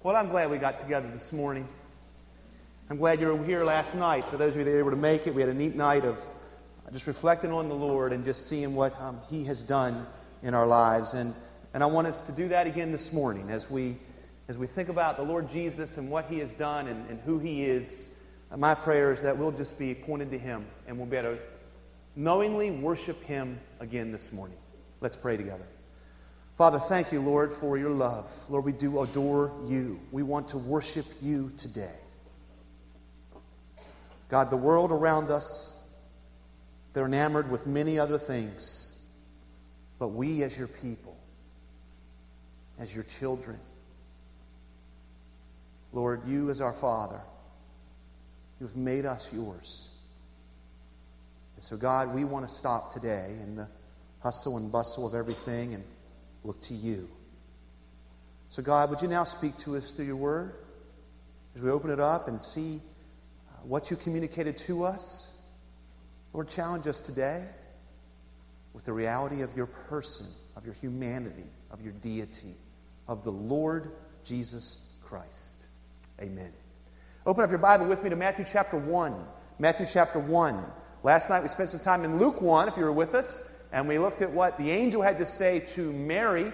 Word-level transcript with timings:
Well, 0.00 0.14
I'm 0.14 0.28
glad 0.28 0.48
we 0.48 0.58
got 0.58 0.78
together 0.78 1.08
this 1.08 1.32
morning. 1.32 1.66
I'm 2.88 2.98
glad 2.98 3.18
you 3.18 3.34
were 3.34 3.44
here 3.44 3.64
last 3.64 3.96
night. 3.96 4.24
For 4.26 4.36
those 4.36 4.52
of 4.52 4.58
you 4.58 4.64
that 4.64 4.70
were 4.70 4.78
able 4.78 4.90
to 4.92 4.96
make 4.96 5.26
it, 5.26 5.34
we 5.34 5.40
had 5.42 5.50
a 5.50 5.54
neat 5.54 5.74
night 5.74 6.04
of 6.04 6.24
just 6.92 7.08
reflecting 7.08 7.50
on 7.50 7.68
the 7.68 7.74
Lord 7.74 8.12
and 8.12 8.24
just 8.24 8.48
seeing 8.48 8.76
what 8.76 8.94
um, 9.00 9.18
He 9.28 9.42
has 9.46 9.60
done 9.60 10.06
in 10.44 10.54
our 10.54 10.68
lives. 10.68 11.14
And, 11.14 11.34
and 11.74 11.82
I 11.82 11.86
want 11.86 12.06
us 12.06 12.22
to 12.22 12.32
do 12.32 12.46
that 12.46 12.68
again 12.68 12.92
this 12.92 13.12
morning 13.12 13.50
as 13.50 13.68
we, 13.68 13.96
as 14.46 14.56
we 14.56 14.68
think 14.68 14.88
about 14.88 15.16
the 15.16 15.24
Lord 15.24 15.50
Jesus 15.50 15.98
and 15.98 16.08
what 16.08 16.26
He 16.26 16.38
has 16.38 16.54
done 16.54 16.86
and, 16.86 17.10
and 17.10 17.18
who 17.22 17.40
He 17.40 17.64
is. 17.64 18.22
My 18.56 18.76
prayer 18.76 19.10
is 19.10 19.20
that 19.22 19.36
we'll 19.36 19.50
just 19.50 19.80
be 19.80 19.96
pointed 19.96 20.30
to 20.30 20.38
Him 20.38 20.64
and 20.86 20.96
we'll 20.96 21.08
be 21.08 21.16
able 21.16 21.34
to 21.34 21.42
knowingly 22.14 22.70
worship 22.70 23.20
Him 23.24 23.58
again 23.80 24.12
this 24.12 24.32
morning. 24.32 24.58
Let's 25.00 25.16
pray 25.16 25.36
together. 25.36 25.66
Father, 26.58 26.80
thank 26.80 27.12
you, 27.12 27.20
Lord, 27.20 27.52
for 27.52 27.78
your 27.78 27.90
love. 27.90 28.28
Lord, 28.48 28.64
we 28.64 28.72
do 28.72 29.00
adore 29.00 29.52
you. 29.68 30.00
We 30.10 30.24
want 30.24 30.48
to 30.48 30.58
worship 30.58 31.06
you 31.22 31.52
today. 31.56 31.94
God, 34.28 34.50
the 34.50 34.56
world 34.56 34.90
around 34.90 35.30
us, 35.30 35.88
they're 36.94 37.06
enamored 37.06 37.48
with 37.48 37.68
many 37.68 37.96
other 37.96 38.18
things. 38.18 39.08
But 40.00 40.08
we, 40.08 40.42
as 40.42 40.58
your 40.58 40.66
people, 40.66 41.16
as 42.80 42.92
your 42.92 43.04
children, 43.04 43.60
Lord, 45.92 46.26
you 46.26 46.50
as 46.50 46.60
our 46.60 46.72
Father, 46.72 47.20
you've 48.60 48.76
made 48.76 49.06
us 49.06 49.32
yours. 49.32 49.94
And 51.54 51.64
so, 51.64 51.76
God, 51.76 52.12
we 52.12 52.24
want 52.24 52.48
to 52.48 52.52
stop 52.52 52.92
today 52.92 53.36
in 53.44 53.54
the 53.54 53.68
hustle 54.24 54.56
and 54.56 54.72
bustle 54.72 55.06
of 55.06 55.14
everything 55.14 55.74
and 55.74 55.84
look 56.44 56.60
to 56.62 56.74
you. 56.74 57.08
So, 58.50 58.62
God, 58.62 58.90
would 58.90 59.02
you 59.02 59.08
now 59.08 59.24
speak 59.24 59.56
to 59.58 59.76
us 59.76 59.92
through 59.92 60.06
your 60.06 60.16
word 60.16 60.52
as 61.54 61.62
we 61.62 61.70
open 61.70 61.90
it 61.90 62.00
up 62.00 62.28
and 62.28 62.40
see 62.40 62.80
uh, 63.50 63.56
what 63.64 63.90
you 63.90 63.96
communicated 63.96 64.56
to 64.58 64.84
us? 64.84 65.40
Lord, 66.32 66.48
challenge 66.48 66.86
us 66.86 67.00
today 67.00 67.44
with 68.72 68.84
the 68.84 68.92
reality 68.92 69.42
of 69.42 69.54
your 69.56 69.66
person, 69.66 70.26
of 70.56 70.64
your 70.64 70.74
humanity, 70.74 71.44
of 71.70 71.82
your 71.82 71.92
deity, 71.94 72.54
of 73.06 73.24
the 73.24 73.32
Lord 73.32 73.90
Jesus 74.24 74.98
Christ. 75.04 75.64
Amen. 76.20 76.52
Open 77.26 77.44
up 77.44 77.50
your 77.50 77.58
Bible 77.58 77.86
with 77.86 78.02
me 78.02 78.10
to 78.10 78.16
Matthew 78.16 78.44
chapter 78.50 78.78
1. 78.78 79.14
Matthew 79.58 79.86
chapter 79.90 80.18
1. 80.18 80.64
Last 81.02 81.28
night 81.28 81.42
we 81.42 81.48
spent 81.48 81.68
some 81.68 81.80
time 81.80 82.04
in 82.04 82.18
Luke 82.18 82.40
1, 82.40 82.68
if 82.68 82.76
you 82.76 82.84
were 82.84 82.92
with 82.92 83.14
us 83.14 83.57
and 83.72 83.86
we 83.86 83.98
looked 83.98 84.22
at 84.22 84.30
what 84.30 84.56
the 84.58 84.70
angel 84.70 85.02
had 85.02 85.18
to 85.18 85.26
say 85.26 85.60
to 85.70 85.92
Mary. 85.92 86.52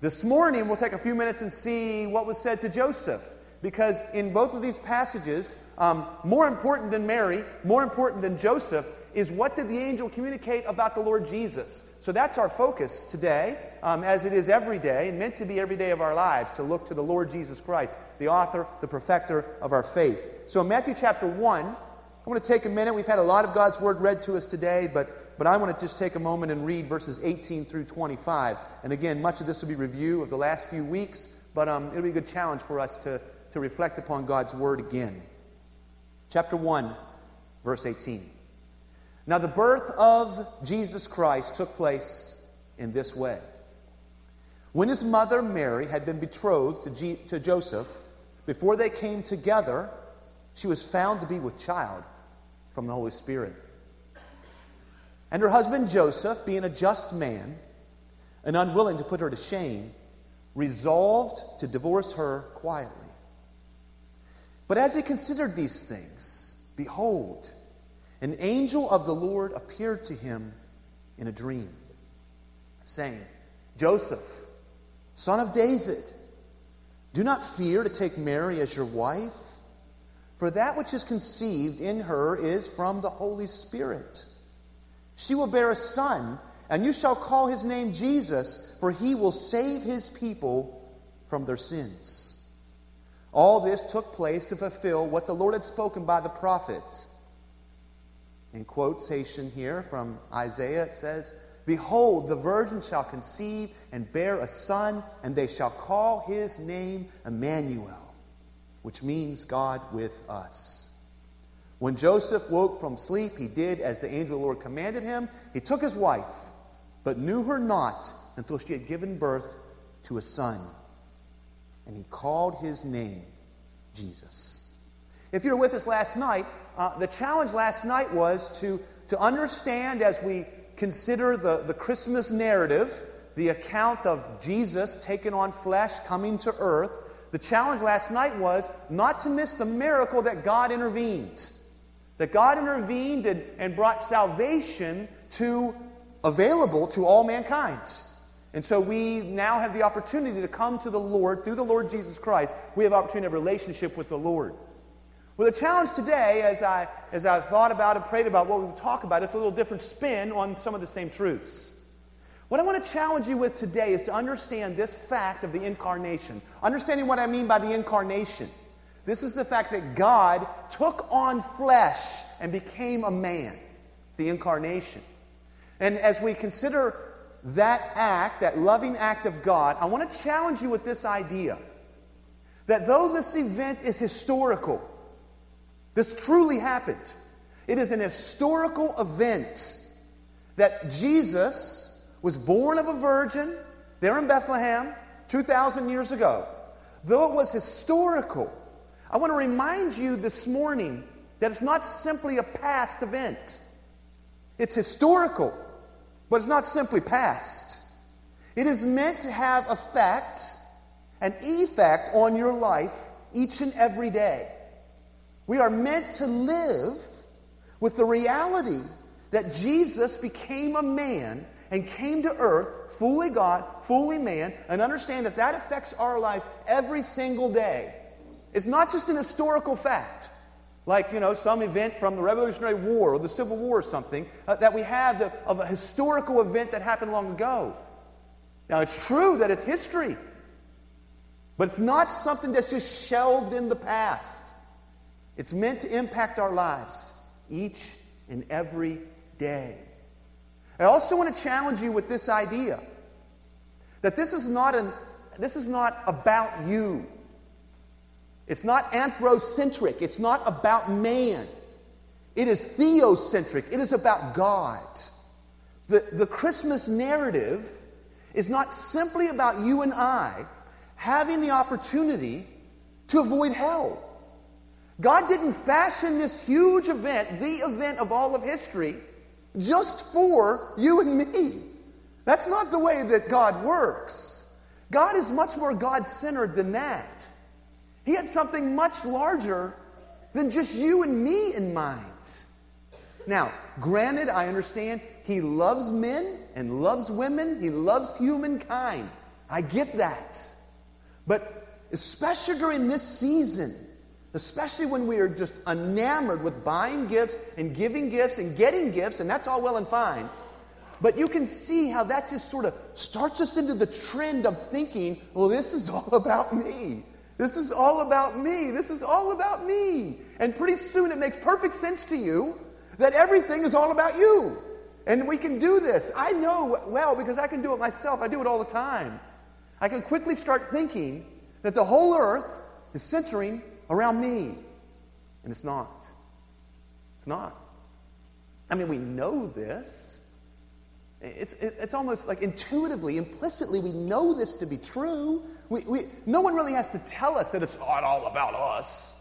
This 0.00 0.24
morning, 0.24 0.68
we'll 0.68 0.76
take 0.76 0.92
a 0.92 0.98
few 0.98 1.14
minutes 1.14 1.42
and 1.42 1.52
see 1.52 2.06
what 2.06 2.26
was 2.26 2.38
said 2.38 2.60
to 2.62 2.68
Joseph. 2.68 3.34
Because 3.62 4.14
in 4.14 4.32
both 4.32 4.54
of 4.54 4.62
these 4.62 4.78
passages, 4.78 5.56
um, 5.78 6.06
more 6.24 6.46
important 6.46 6.90
than 6.90 7.06
Mary, 7.06 7.44
more 7.64 7.82
important 7.82 8.22
than 8.22 8.38
Joseph, 8.38 8.86
is 9.14 9.32
what 9.32 9.56
did 9.56 9.68
the 9.68 9.78
angel 9.78 10.10
communicate 10.10 10.64
about 10.66 10.94
the 10.94 11.00
Lord 11.00 11.26
Jesus? 11.26 11.98
So 12.02 12.12
that's 12.12 12.36
our 12.36 12.50
focus 12.50 13.06
today, 13.10 13.58
um, 13.82 14.04
as 14.04 14.26
it 14.26 14.32
is 14.32 14.50
every 14.50 14.78
day, 14.78 15.08
and 15.08 15.18
meant 15.18 15.34
to 15.36 15.46
be 15.46 15.58
every 15.58 15.76
day 15.76 15.90
of 15.90 16.02
our 16.02 16.14
lives, 16.14 16.50
to 16.52 16.62
look 16.62 16.86
to 16.88 16.94
the 16.94 17.02
Lord 17.02 17.30
Jesus 17.30 17.60
Christ, 17.60 17.98
the 18.18 18.28
author, 18.28 18.66
the 18.82 18.86
perfecter 18.86 19.44
of 19.62 19.72
our 19.72 19.82
faith. 19.82 20.20
So 20.48 20.60
in 20.60 20.68
Matthew 20.68 20.94
chapter 20.96 21.26
1, 21.26 21.64
I 21.64 22.30
want 22.30 22.42
to 22.42 22.46
take 22.46 22.66
a 22.66 22.68
minute. 22.68 22.94
We've 22.94 23.06
had 23.06 23.18
a 23.18 23.22
lot 23.22 23.44
of 23.44 23.54
God's 23.54 23.80
word 23.80 24.00
read 24.00 24.22
to 24.24 24.36
us 24.36 24.44
today, 24.44 24.88
but 24.92 25.08
but 25.38 25.46
I 25.46 25.56
want 25.56 25.74
to 25.74 25.84
just 25.84 25.98
take 25.98 26.14
a 26.14 26.20
moment 26.20 26.50
and 26.50 26.64
read 26.64 26.86
verses 26.86 27.20
18 27.22 27.64
through 27.64 27.84
25. 27.84 28.56
And 28.82 28.92
again, 28.92 29.20
much 29.20 29.40
of 29.40 29.46
this 29.46 29.60
will 29.60 29.68
be 29.68 29.74
review 29.74 30.22
of 30.22 30.30
the 30.30 30.36
last 30.36 30.68
few 30.68 30.84
weeks, 30.84 31.46
but 31.54 31.68
um, 31.68 31.88
it'll 31.88 32.02
be 32.02 32.10
a 32.10 32.12
good 32.12 32.26
challenge 32.26 32.62
for 32.62 32.80
us 32.80 32.96
to, 32.98 33.20
to 33.52 33.60
reflect 33.60 33.98
upon 33.98 34.26
God's 34.26 34.54
word 34.54 34.80
again. 34.80 35.22
Chapter 36.30 36.56
1, 36.56 36.94
verse 37.64 37.84
18. 37.84 38.30
Now, 39.26 39.38
the 39.38 39.48
birth 39.48 39.90
of 39.98 40.46
Jesus 40.64 41.06
Christ 41.06 41.56
took 41.56 41.70
place 41.76 42.48
in 42.78 42.92
this 42.92 43.14
way. 43.14 43.38
When 44.72 44.88
his 44.88 45.02
mother 45.02 45.42
Mary 45.42 45.86
had 45.86 46.06
been 46.06 46.20
betrothed 46.20 46.84
to, 46.84 46.90
G- 46.90 47.18
to 47.28 47.40
Joseph, 47.40 47.88
before 48.46 48.76
they 48.76 48.90
came 48.90 49.22
together, 49.22 49.90
she 50.54 50.66
was 50.66 50.84
found 50.86 51.20
to 51.20 51.26
be 51.26 51.38
with 51.38 51.58
child 51.58 52.04
from 52.74 52.86
the 52.86 52.92
Holy 52.92 53.10
Spirit. 53.10 53.54
And 55.30 55.42
her 55.42 55.48
husband 55.48 55.90
Joseph, 55.90 56.46
being 56.46 56.64
a 56.64 56.68
just 56.68 57.12
man 57.12 57.56
and 58.44 58.56
unwilling 58.56 58.98
to 58.98 59.04
put 59.04 59.20
her 59.20 59.30
to 59.30 59.36
shame, 59.36 59.92
resolved 60.54 61.60
to 61.60 61.66
divorce 61.66 62.12
her 62.14 62.44
quietly. 62.54 63.08
But 64.68 64.78
as 64.78 64.94
he 64.94 65.02
considered 65.02 65.54
these 65.54 65.88
things, 65.88 66.72
behold, 66.76 67.50
an 68.20 68.36
angel 68.40 68.90
of 68.90 69.06
the 69.06 69.14
Lord 69.14 69.52
appeared 69.52 70.04
to 70.06 70.14
him 70.14 70.52
in 71.18 71.26
a 71.26 71.32
dream, 71.32 71.68
saying, 72.84 73.20
Joseph, 73.78 74.46
son 75.14 75.40
of 75.40 75.54
David, 75.54 76.02
do 77.14 77.24
not 77.24 77.46
fear 77.56 77.82
to 77.82 77.88
take 77.88 78.18
Mary 78.18 78.60
as 78.60 78.74
your 78.76 78.84
wife, 78.84 79.32
for 80.38 80.50
that 80.50 80.76
which 80.76 80.92
is 80.92 81.02
conceived 81.02 81.80
in 81.80 82.00
her 82.00 82.36
is 82.36 82.68
from 82.68 83.00
the 83.00 83.08
Holy 83.08 83.46
Spirit. 83.46 84.24
She 85.16 85.34
will 85.34 85.46
bear 85.46 85.70
a 85.70 85.76
son, 85.76 86.38
and 86.68 86.84
you 86.84 86.92
shall 86.92 87.16
call 87.16 87.46
his 87.46 87.64
name 87.64 87.92
Jesus, 87.92 88.76
for 88.80 88.90
he 88.90 89.14
will 89.14 89.32
save 89.32 89.82
his 89.82 90.10
people 90.10 90.94
from 91.28 91.44
their 91.44 91.56
sins. 91.56 92.52
All 93.32 93.60
this 93.60 93.82
took 93.90 94.14
place 94.14 94.44
to 94.46 94.56
fulfill 94.56 95.06
what 95.06 95.26
the 95.26 95.34
Lord 95.34 95.54
had 95.54 95.64
spoken 95.64 96.04
by 96.04 96.20
the 96.20 96.28
prophet. 96.28 96.82
In 98.54 98.64
quotation 98.64 99.50
here 99.50 99.82
from 99.90 100.18
Isaiah, 100.32 100.84
it 100.84 100.96
says, 100.96 101.34
Behold, 101.66 102.28
the 102.28 102.36
virgin 102.36 102.80
shall 102.80 103.04
conceive 103.04 103.70
and 103.92 104.10
bear 104.12 104.38
a 104.38 104.48
son, 104.48 105.02
and 105.22 105.34
they 105.34 105.48
shall 105.48 105.70
call 105.70 106.24
his 106.28 106.58
name 106.58 107.08
Emmanuel, 107.26 108.14
which 108.82 109.02
means 109.02 109.44
God 109.44 109.80
with 109.92 110.12
us. 110.30 110.85
When 111.78 111.96
Joseph 111.96 112.48
woke 112.48 112.80
from 112.80 112.96
sleep, 112.96 113.36
he 113.36 113.48
did 113.48 113.80
as 113.80 113.98
the 113.98 114.08
angel 114.08 114.36
of 114.36 114.40
the 114.40 114.46
Lord 114.46 114.60
commanded 114.60 115.02
him. 115.02 115.28
He 115.52 115.60
took 115.60 115.82
his 115.82 115.94
wife, 115.94 116.24
but 117.04 117.18
knew 117.18 117.42
her 117.42 117.58
not 117.58 118.10
until 118.36 118.58
she 118.58 118.72
had 118.72 118.88
given 118.88 119.18
birth 119.18 119.44
to 120.04 120.16
a 120.16 120.22
son. 120.22 120.58
And 121.86 121.96
he 121.96 122.04
called 122.10 122.56
his 122.60 122.84
name 122.84 123.22
Jesus. 123.94 124.74
If 125.32 125.44
you 125.44 125.50
were 125.50 125.56
with 125.56 125.74
us 125.74 125.86
last 125.86 126.16
night, 126.16 126.46
uh, 126.78 126.98
the 126.98 127.06
challenge 127.06 127.52
last 127.52 127.84
night 127.84 128.12
was 128.12 128.58
to, 128.60 128.80
to 129.08 129.18
understand 129.18 130.00
as 130.00 130.22
we 130.22 130.46
consider 130.76 131.36
the, 131.36 131.58
the 131.66 131.74
Christmas 131.74 132.30
narrative, 132.30 133.02
the 133.34 133.50
account 133.50 134.06
of 134.06 134.24
Jesus 134.42 135.02
taking 135.04 135.34
on 135.34 135.52
flesh, 135.52 135.92
coming 136.06 136.38
to 136.38 136.54
earth. 136.58 136.90
The 137.32 137.38
challenge 137.38 137.82
last 137.82 138.10
night 138.10 138.34
was 138.38 138.70
not 138.88 139.20
to 139.20 139.28
miss 139.28 139.54
the 139.54 139.64
miracle 139.66 140.22
that 140.22 140.42
God 140.44 140.72
intervened. 140.72 141.50
That 142.18 142.32
God 142.32 142.58
intervened 142.58 143.26
and, 143.26 143.42
and 143.58 143.76
brought 143.76 144.02
salvation 144.02 145.08
to 145.32 145.74
available 146.24 146.86
to 146.88 147.04
all 147.04 147.24
mankind. 147.24 147.80
And 148.54 148.64
so 148.64 148.80
we 148.80 149.20
now 149.20 149.58
have 149.58 149.74
the 149.74 149.82
opportunity 149.82 150.40
to 150.40 150.48
come 150.48 150.78
to 150.78 150.90
the 150.90 150.98
Lord 150.98 151.44
through 151.44 151.56
the 151.56 151.64
Lord 151.64 151.90
Jesus 151.90 152.18
Christ. 152.18 152.56
We 152.74 152.84
have 152.84 152.92
opportunity 152.94 153.26
of 153.26 153.34
relationship 153.34 153.96
with 153.96 154.08
the 154.08 154.16
Lord. 154.16 154.54
Well, 155.36 155.44
the 155.44 155.56
challenge 155.56 155.92
today, 155.94 156.40
as 156.42 156.62
I, 156.62 156.88
as 157.12 157.26
I 157.26 157.40
thought 157.40 157.70
about 157.70 157.96
and 157.96 158.04
prayed 158.06 158.26
about 158.26 158.46
what 158.46 158.60
we 158.60 158.66
would 158.66 158.76
talk 158.76 159.04
about, 159.04 159.22
is 159.22 159.30
a 159.34 159.36
little 159.36 159.50
different 159.50 159.82
spin 159.82 160.32
on 160.32 160.56
some 160.56 160.74
of 160.74 160.80
the 160.80 160.86
same 160.86 161.10
truths. 161.10 161.74
What 162.48 162.58
I 162.58 162.62
want 162.62 162.82
to 162.82 162.90
challenge 162.90 163.28
you 163.28 163.36
with 163.36 163.58
today 163.58 163.92
is 163.92 164.04
to 164.04 164.14
understand 164.14 164.76
this 164.76 164.94
fact 164.94 165.44
of 165.44 165.52
the 165.52 165.62
incarnation. 165.62 166.40
Understanding 166.62 167.06
what 167.06 167.18
I 167.18 167.26
mean 167.26 167.46
by 167.46 167.58
the 167.58 167.72
incarnation. 167.72 168.48
This 169.06 169.22
is 169.22 169.34
the 169.34 169.44
fact 169.44 169.70
that 169.70 169.94
God 169.94 170.46
took 170.70 171.06
on 171.10 171.40
flesh 171.40 172.24
and 172.40 172.50
became 172.50 173.04
a 173.04 173.10
man, 173.10 173.54
the 174.16 174.28
incarnation. 174.28 175.00
And 175.78 175.96
as 175.98 176.20
we 176.20 176.34
consider 176.34 176.94
that 177.44 177.92
act, 177.94 178.40
that 178.40 178.58
loving 178.58 178.96
act 178.96 179.24
of 179.24 179.42
God, 179.44 179.76
I 179.80 179.86
want 179.86 180.10
to 180.10 180.18
challenge 180.22 180.60
you 180.60 180.68
with 180.68 180.84
this 180.84 181.04
idea 181.04 181.56
that 182.66 182.86
though 182.86 183.12
this 183.12 183.36
event 183.36 183.78
is 183.84 183.96
historical, 183.96 184.82
this 185.94 186.24
truly 186.24 186.58
happened. 186.58 187.12
It 187.68 187.78
is 187.78 187.92
an 187.92 188.00
historical 188.00 188.94
event 189.00 189.84
that 190.56 190.90
Jesus 190.90 192.12
was 192.22 192.36
born 192.36 192.78
of 192.78 192.88
a 192.88 192.94
virgin 192.94 193.54
there 194.00 194.18
in 194.18 194.26
Bethlehem 194.26 194.92
2,000 195.28 195.88
years 195.88 196.10
ago. 196.10 196.44
Though 197.04 197.30
it 197.30 197.34
was 197.34 197.52
historical, 197.52 198.52
I 199.10 199.18
want 199.18 199.32
to 199.32 199.36
remind 199.36 199.96
you 199.96 200.16
this 200.16 200.46
morning 200.46 201.04
that 201.40 201.50
it's 201.50 201.62
not 201.62 201.84
simply 201.84 202.38
a 202.38 202.42
past 202.42 203.02
event. 203.02 203.58
It's 204.58 204.74
historical, 204.74 205.54
but 206.30 206.36
it's 206.36 206.48
not 206.48 206.66
simply 206.66 207.00
past. 207.00 207.80
It 208.56 208.66
is 208.66 208.84
meant 208.84 209.20
to 209.20 209.30
have 209.30 209.68
effect 209.70 210.40
an 211.20 211.34
effect 211.42 212.10
on 212.14 212.36
your 212.36 212.52
life 212.52 212.92
each 213.32 213.60
and 213.60 213.72
every 213.74 214.10
day. 214.10 214.48
We 215.46 215.58
are 215.58 215.70
meant 215.70 216.10
to 216.12 216.26
live 216.26 216.98
with 217.80 217.96
the 217.96 218.04
reality 218.04 218.80
that 219.30 219.52
Jesus 219.54 220.16
became 220.16 220.76
a 220.76 220.82
man 220.82 221.44
and 221.70 221.86
came 221.86 222.22
to 222.22 222.36
earth, 222.36 222.94
fully 222.98 223.30
God, 223.30 223.64
fully 223.82 224.18
man, 224.18 224.52
and 224.68 224.80
understand 224.80 225.26
that 225.26 225.36
that 225.36 225.54
affects 225.54 225.94
our 225.94 226.18
life 226.18 226.42
every 226.66 227.02
single 227.02 227.52
day. 227.52 227.94
It's 228.56 228.64
not 228.64 228.90
just 228.90 229.10
an 229.10 229.16
historical 229.16 229.76
fact, 229.76 230.30
like, 230.86 231.12
you 231.12 231.20
know, 231.20 231.34
some 231.34 231.60
event 231.60 231.92
from 232.00 232.16
the 232.16 232.22
Revolutionary 232.22 232.72
War 232.72 233.12
or 233.12 233.18
the 233.18 233.28
Civil 233.28 233.58
War 233.58 233.80
or 233.80 233.82
something, 233.82 234.26
uh, 234.48 234.56
that 234.56 234.72
we 234.72 234.80
have 234.80 235.18
the, 235.18 235.30
of 235.44 235.60
a 235.60 235.66
historical 235.66 236.40
event 236.40 236.72
that 236.72 236.80
happened 236.80 237.12
long 237.12 237.32
ago. 237.32 237.76
Now, 238.70 238.80
it's 238.80 239.06
true 239.06 239.36
that 239.36 239.50
it's 239.50 239.62
history, 239.62 240.16
but 241.58 241.68
it's 241.68 241.78
not 241.78 242.10
something 242.10 242.50
that's 242.50 242.70
just 242.70 243.06
shelved 243.06 243.52
in 243.52 243.68
the 243.68 243.76
past. 243.76 244.54
It's 245.36 245.52
meant 245.52 245.82
to 245.82 245.94
impact 245.94 246.38
our 246.38 246.54
lives 246.54 247.12
each 247.50 247.92
and 248.30 248.42
every 248.48 249.00
day. 249.36 249.76
I 250.78 250.84
also 250.84 251.14
want 251.14 251.36
to 251.36 251.42
challenge 251.42 251.82
you 251.82 251.92
with 251.92 252.08
this 252.08 252.30
idea 252.30 252.80
that 254.00 254.16
this 254.16 254.32
is 254.32 254.48
not, 254.48 254.74
an, 254.74 254.90
this 255.38 255.56
is 255.56 255.68
not 255.68 256.02
about 256.06 256.66
you. 256.66 257.04
It's 258.46 258.64
not 258.64 258.92
anthrocentric. 258.92 260.00
It's 260.00 260.18
not 260.18 260.42
about 260.46 260.90
man. 260.90 261.46
It 262.36 262.48
is 262.48 262.62
theocentric. 262.62 263.72
It 263.72 263.80
is 263.80 263.92
about 263.92 264.34
God. 264.34 264.82
The, 265.88 266.04
the 266.12 266.26
Christmas 266.26 266.88
narrative 266.88 267.70
is 268.34 268.48
not 268.48 268.72
simply 268.72 269.28
about 269.28 269.60
you 269.60 269.82
and 269.82 269.92
I 269.92 270.44
having 270.96 271.40
the 271.40 271.50
opportunity 271.50 272.46
to 273.08 273.20
avoid 273.20 273.52
hell. 273.52 274.02
God 275.00 275.28
didn't 275.28 275.52
fashion 275.52 276.18
this 276.18 276.42
huge 276.42 276.88
event, 276.88 277.40
the 277.40 277.56
event 277.56 277.98
of 277.98 278.12
all 278.12 278.34
of 278.34 278.42
history, 278.42 278.96
just 279.58 280.12
for 280.12 280.72
you 280.76 281.00
and 281.00 281.18
me. 281.18 281.60
That's 282.24 282.46
not 282.46 282.70
the 282.70 282.78
way 282.78 283.02
that 283.02 283.28
God 283.28 283.62
works. 283.62 284.54
God 284.90 285.16
is 285.16 285.30
much 285.30 285.56
more 285.56 285.74
God 285.74 286.06
centered 286.06 286.54
than 286.56 286.72
that. 286.72 287.26
He 288.06 288.14
had 288.14 288.30
something 288.30 288.74
much 288.74 289.04
larger 289.04 289.74
than 290.32 290.48
just 290.48 290.76
you 290.76 291.02
and 291.02 291.22
me 291.22 291.54
in 291.54 291.74
mind. 291.74 292.04
Now, 293.26 293.52
granted, 293.80 294.28
I 294.28 294.46
understand 294.46 295.00
He 295.24 295.40
loves 295.40 295.90
men 295.90 296.38
and 296.54 296.80
loves 296.80 297.10
women, 297.10 297.60
He 297.60 297.68
loves 297.68 298.16
humankind. 298.16 299.10
I 299.50 299.60
get 299.60 299.96
that. 299.98 300.40
But 301.26 301.66
especially 301.90 302.58
during 302.58 302.86
this 302.86 303.02
season, 303.02 303.74
especially 304.34 304.86
when 304.86 305.08
we 305.08 305.18
are 305.18 305.28
just 305.28 305.54
enamored 305.66 306.44
with 306.44 306.64
buying 306.64 307.08
gifts 307.08 307.40
and 307.56 307.74
giving 307.74 308.08
gifts 308.08 308.38
and 308.38 308.56
getting 308.56 308.92
gifts, 308.92 309.18
and 309.18 309.28
that's 309.28 309.48
all 309.48 309.60
well 309.60 309.78
and 309.78 309.88
fine. 309.88 310.28
But 311.00 311.18
you 311.18 311.26
can 311.26 311.44
see 311.44 311.90
how 311.90 312.04
that 312.04 312.30
just 312.30 312.50
sort 312.50 312.66
of 312.66 312.74
starts 312.94 313.40
us 313.40 313.56
into 313.56 313.74
the 313.74 313.86
trend 313.86 314.46
of 314.46 314.60
thinking, 314.68 315.20
well, 315.34 315.48
this 315.48 315.74
is 315.74 315.88
all 315.90 316.08
about 316.12 316.54
me. 316.54 317.02
This 317.38 317.56
is 317.56 317.70
all 317.70 318.00
about 318.00 318.38
me. 318.38 318.70
This 318.70 318.90
is 318.90 319.02
all 319.02 319.32
about 319.32 319.66
me. 319.66 320.18
And 320.40 320.56
pretty 320.56 320.76
soon 320.76 321.12
it 321.12 321.18
makes 321.18 321.36
perfect 321.36 321.74
sense 321.74 322.04
to 322.06 322.16
you 322.16 322.58
that 322.98 323.12
everything 323.12 323.62
is 323.64 323.74
all 323.74 323.92
about 323.92 324.16
you. 324.16 324.56
And 325.06 325.28
we 325.28 325.36
can 325.36 325.58
do 325.58 325.78
this. 325.78 326.10
I 326.16 326.32
know 326.32 326.78
well 326.86 327.14
because 327.14 327.38
I 327.38 327.46
can 327.46 327.62
do 327.62 327.72
it 327.72 327.78
myself. 327.78 328.20
I 328.20 328.28
do 328.28 328.40
it 328.40 328.46
all 328.46 328.58
the 328.58 328.70
time. 328.70 329.20
I 329.80 329.88
can 329.88 330.02
quickly 330.02 330.34
start 330.34 330.70
thinking 330.70 331.24
that 331.62 331.74
the 331.74 331.84
whole 331.84 332.14
earth 332.14 332.50
is 332.94 333.02
centering 333.02 333.62
around 333.90 334.20
me. 334.20 334.54
And 335.44 335.52
it's 335.52 335.64
not. 335.64 336.08
It's 337.18 337.26
not. 337.26 337.54
I 338.70 338.74
mean, 338.74 338.88
we 338.88 338.98
know 338.98 339.46
this. 339.46 340.32
It's, 341.20 341.54
it's 341.54 341.94
almost 341.94 342.28
like 342.28 342.42
intuitively, 342.42 343.16
implicitly, 343.16 343.80
we 343.80 343.92
know 343.92 344.34
this 344.34 344.54
to 344.54 344.66
be 344.66 344.76
true. 344.76 345.42
We, 345.68 345.80
we, 345.82 346.00
no 346.26 346.40
one 346.40 346.54
really 346.54 346.72
has 346.74 346.88
to 346.88 346.98
tell 347.00 347.36
us 347.36 347.50
that 347.52 347.62
it's 347.62 347.78
not 347.78 348.04
all 348.04 348.26
about 348.26 348.54
us. 348.54 349.16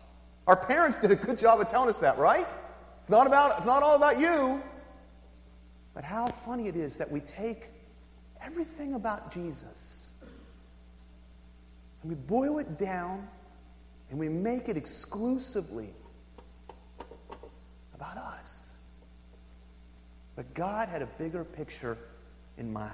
Our 0.48 0.56
parents 0.56 1.00
did 1.00 1.12
a 1.12 1.16
good 1.16 1.38
job 1.38 1.60
of 1.60 1.68
telling 1.70 1.90
us 1.90 1.98
that, 2.00 2.18
right? 2.18 2.46
It's 3.02 3.10
not, 3.10 3.26
about, 3.26 3.58
it's 3.58 3.66
not 3.66 3.82
all 3.82 3.96
about 3.96 4.20
you. 4.20 4.62
But 5.96 6.04
how 6.04 6.28
funny 6.46 6.68
it 6.68 6.76
is 6.76 6.98
that 6.98 7.10
we 7.10 7.22
take 7.22 7.68
everything 8.44 8.94
about 8.94 9.34
Jesus 9.34 10.12
and 12.04 12.12
we 12.12 12.16
boil 12.16 12.60
it 12.60 12.78
down 12.78 13.28
and 14.12 14.20
we 14.20 14.30
make 14.30 14.70
it 14.70 14.78
exclusively 14.78 15.90
about 17.96 18.18
us. 18.18 18.76
But 20.36 20.54
God 20.54 20.90
had 20.90 21.02
a 21.02 21.08
bigger 21.18 21.44
picture 21.44 21.98
in 22.58 22.72
mind. 22.72 22.94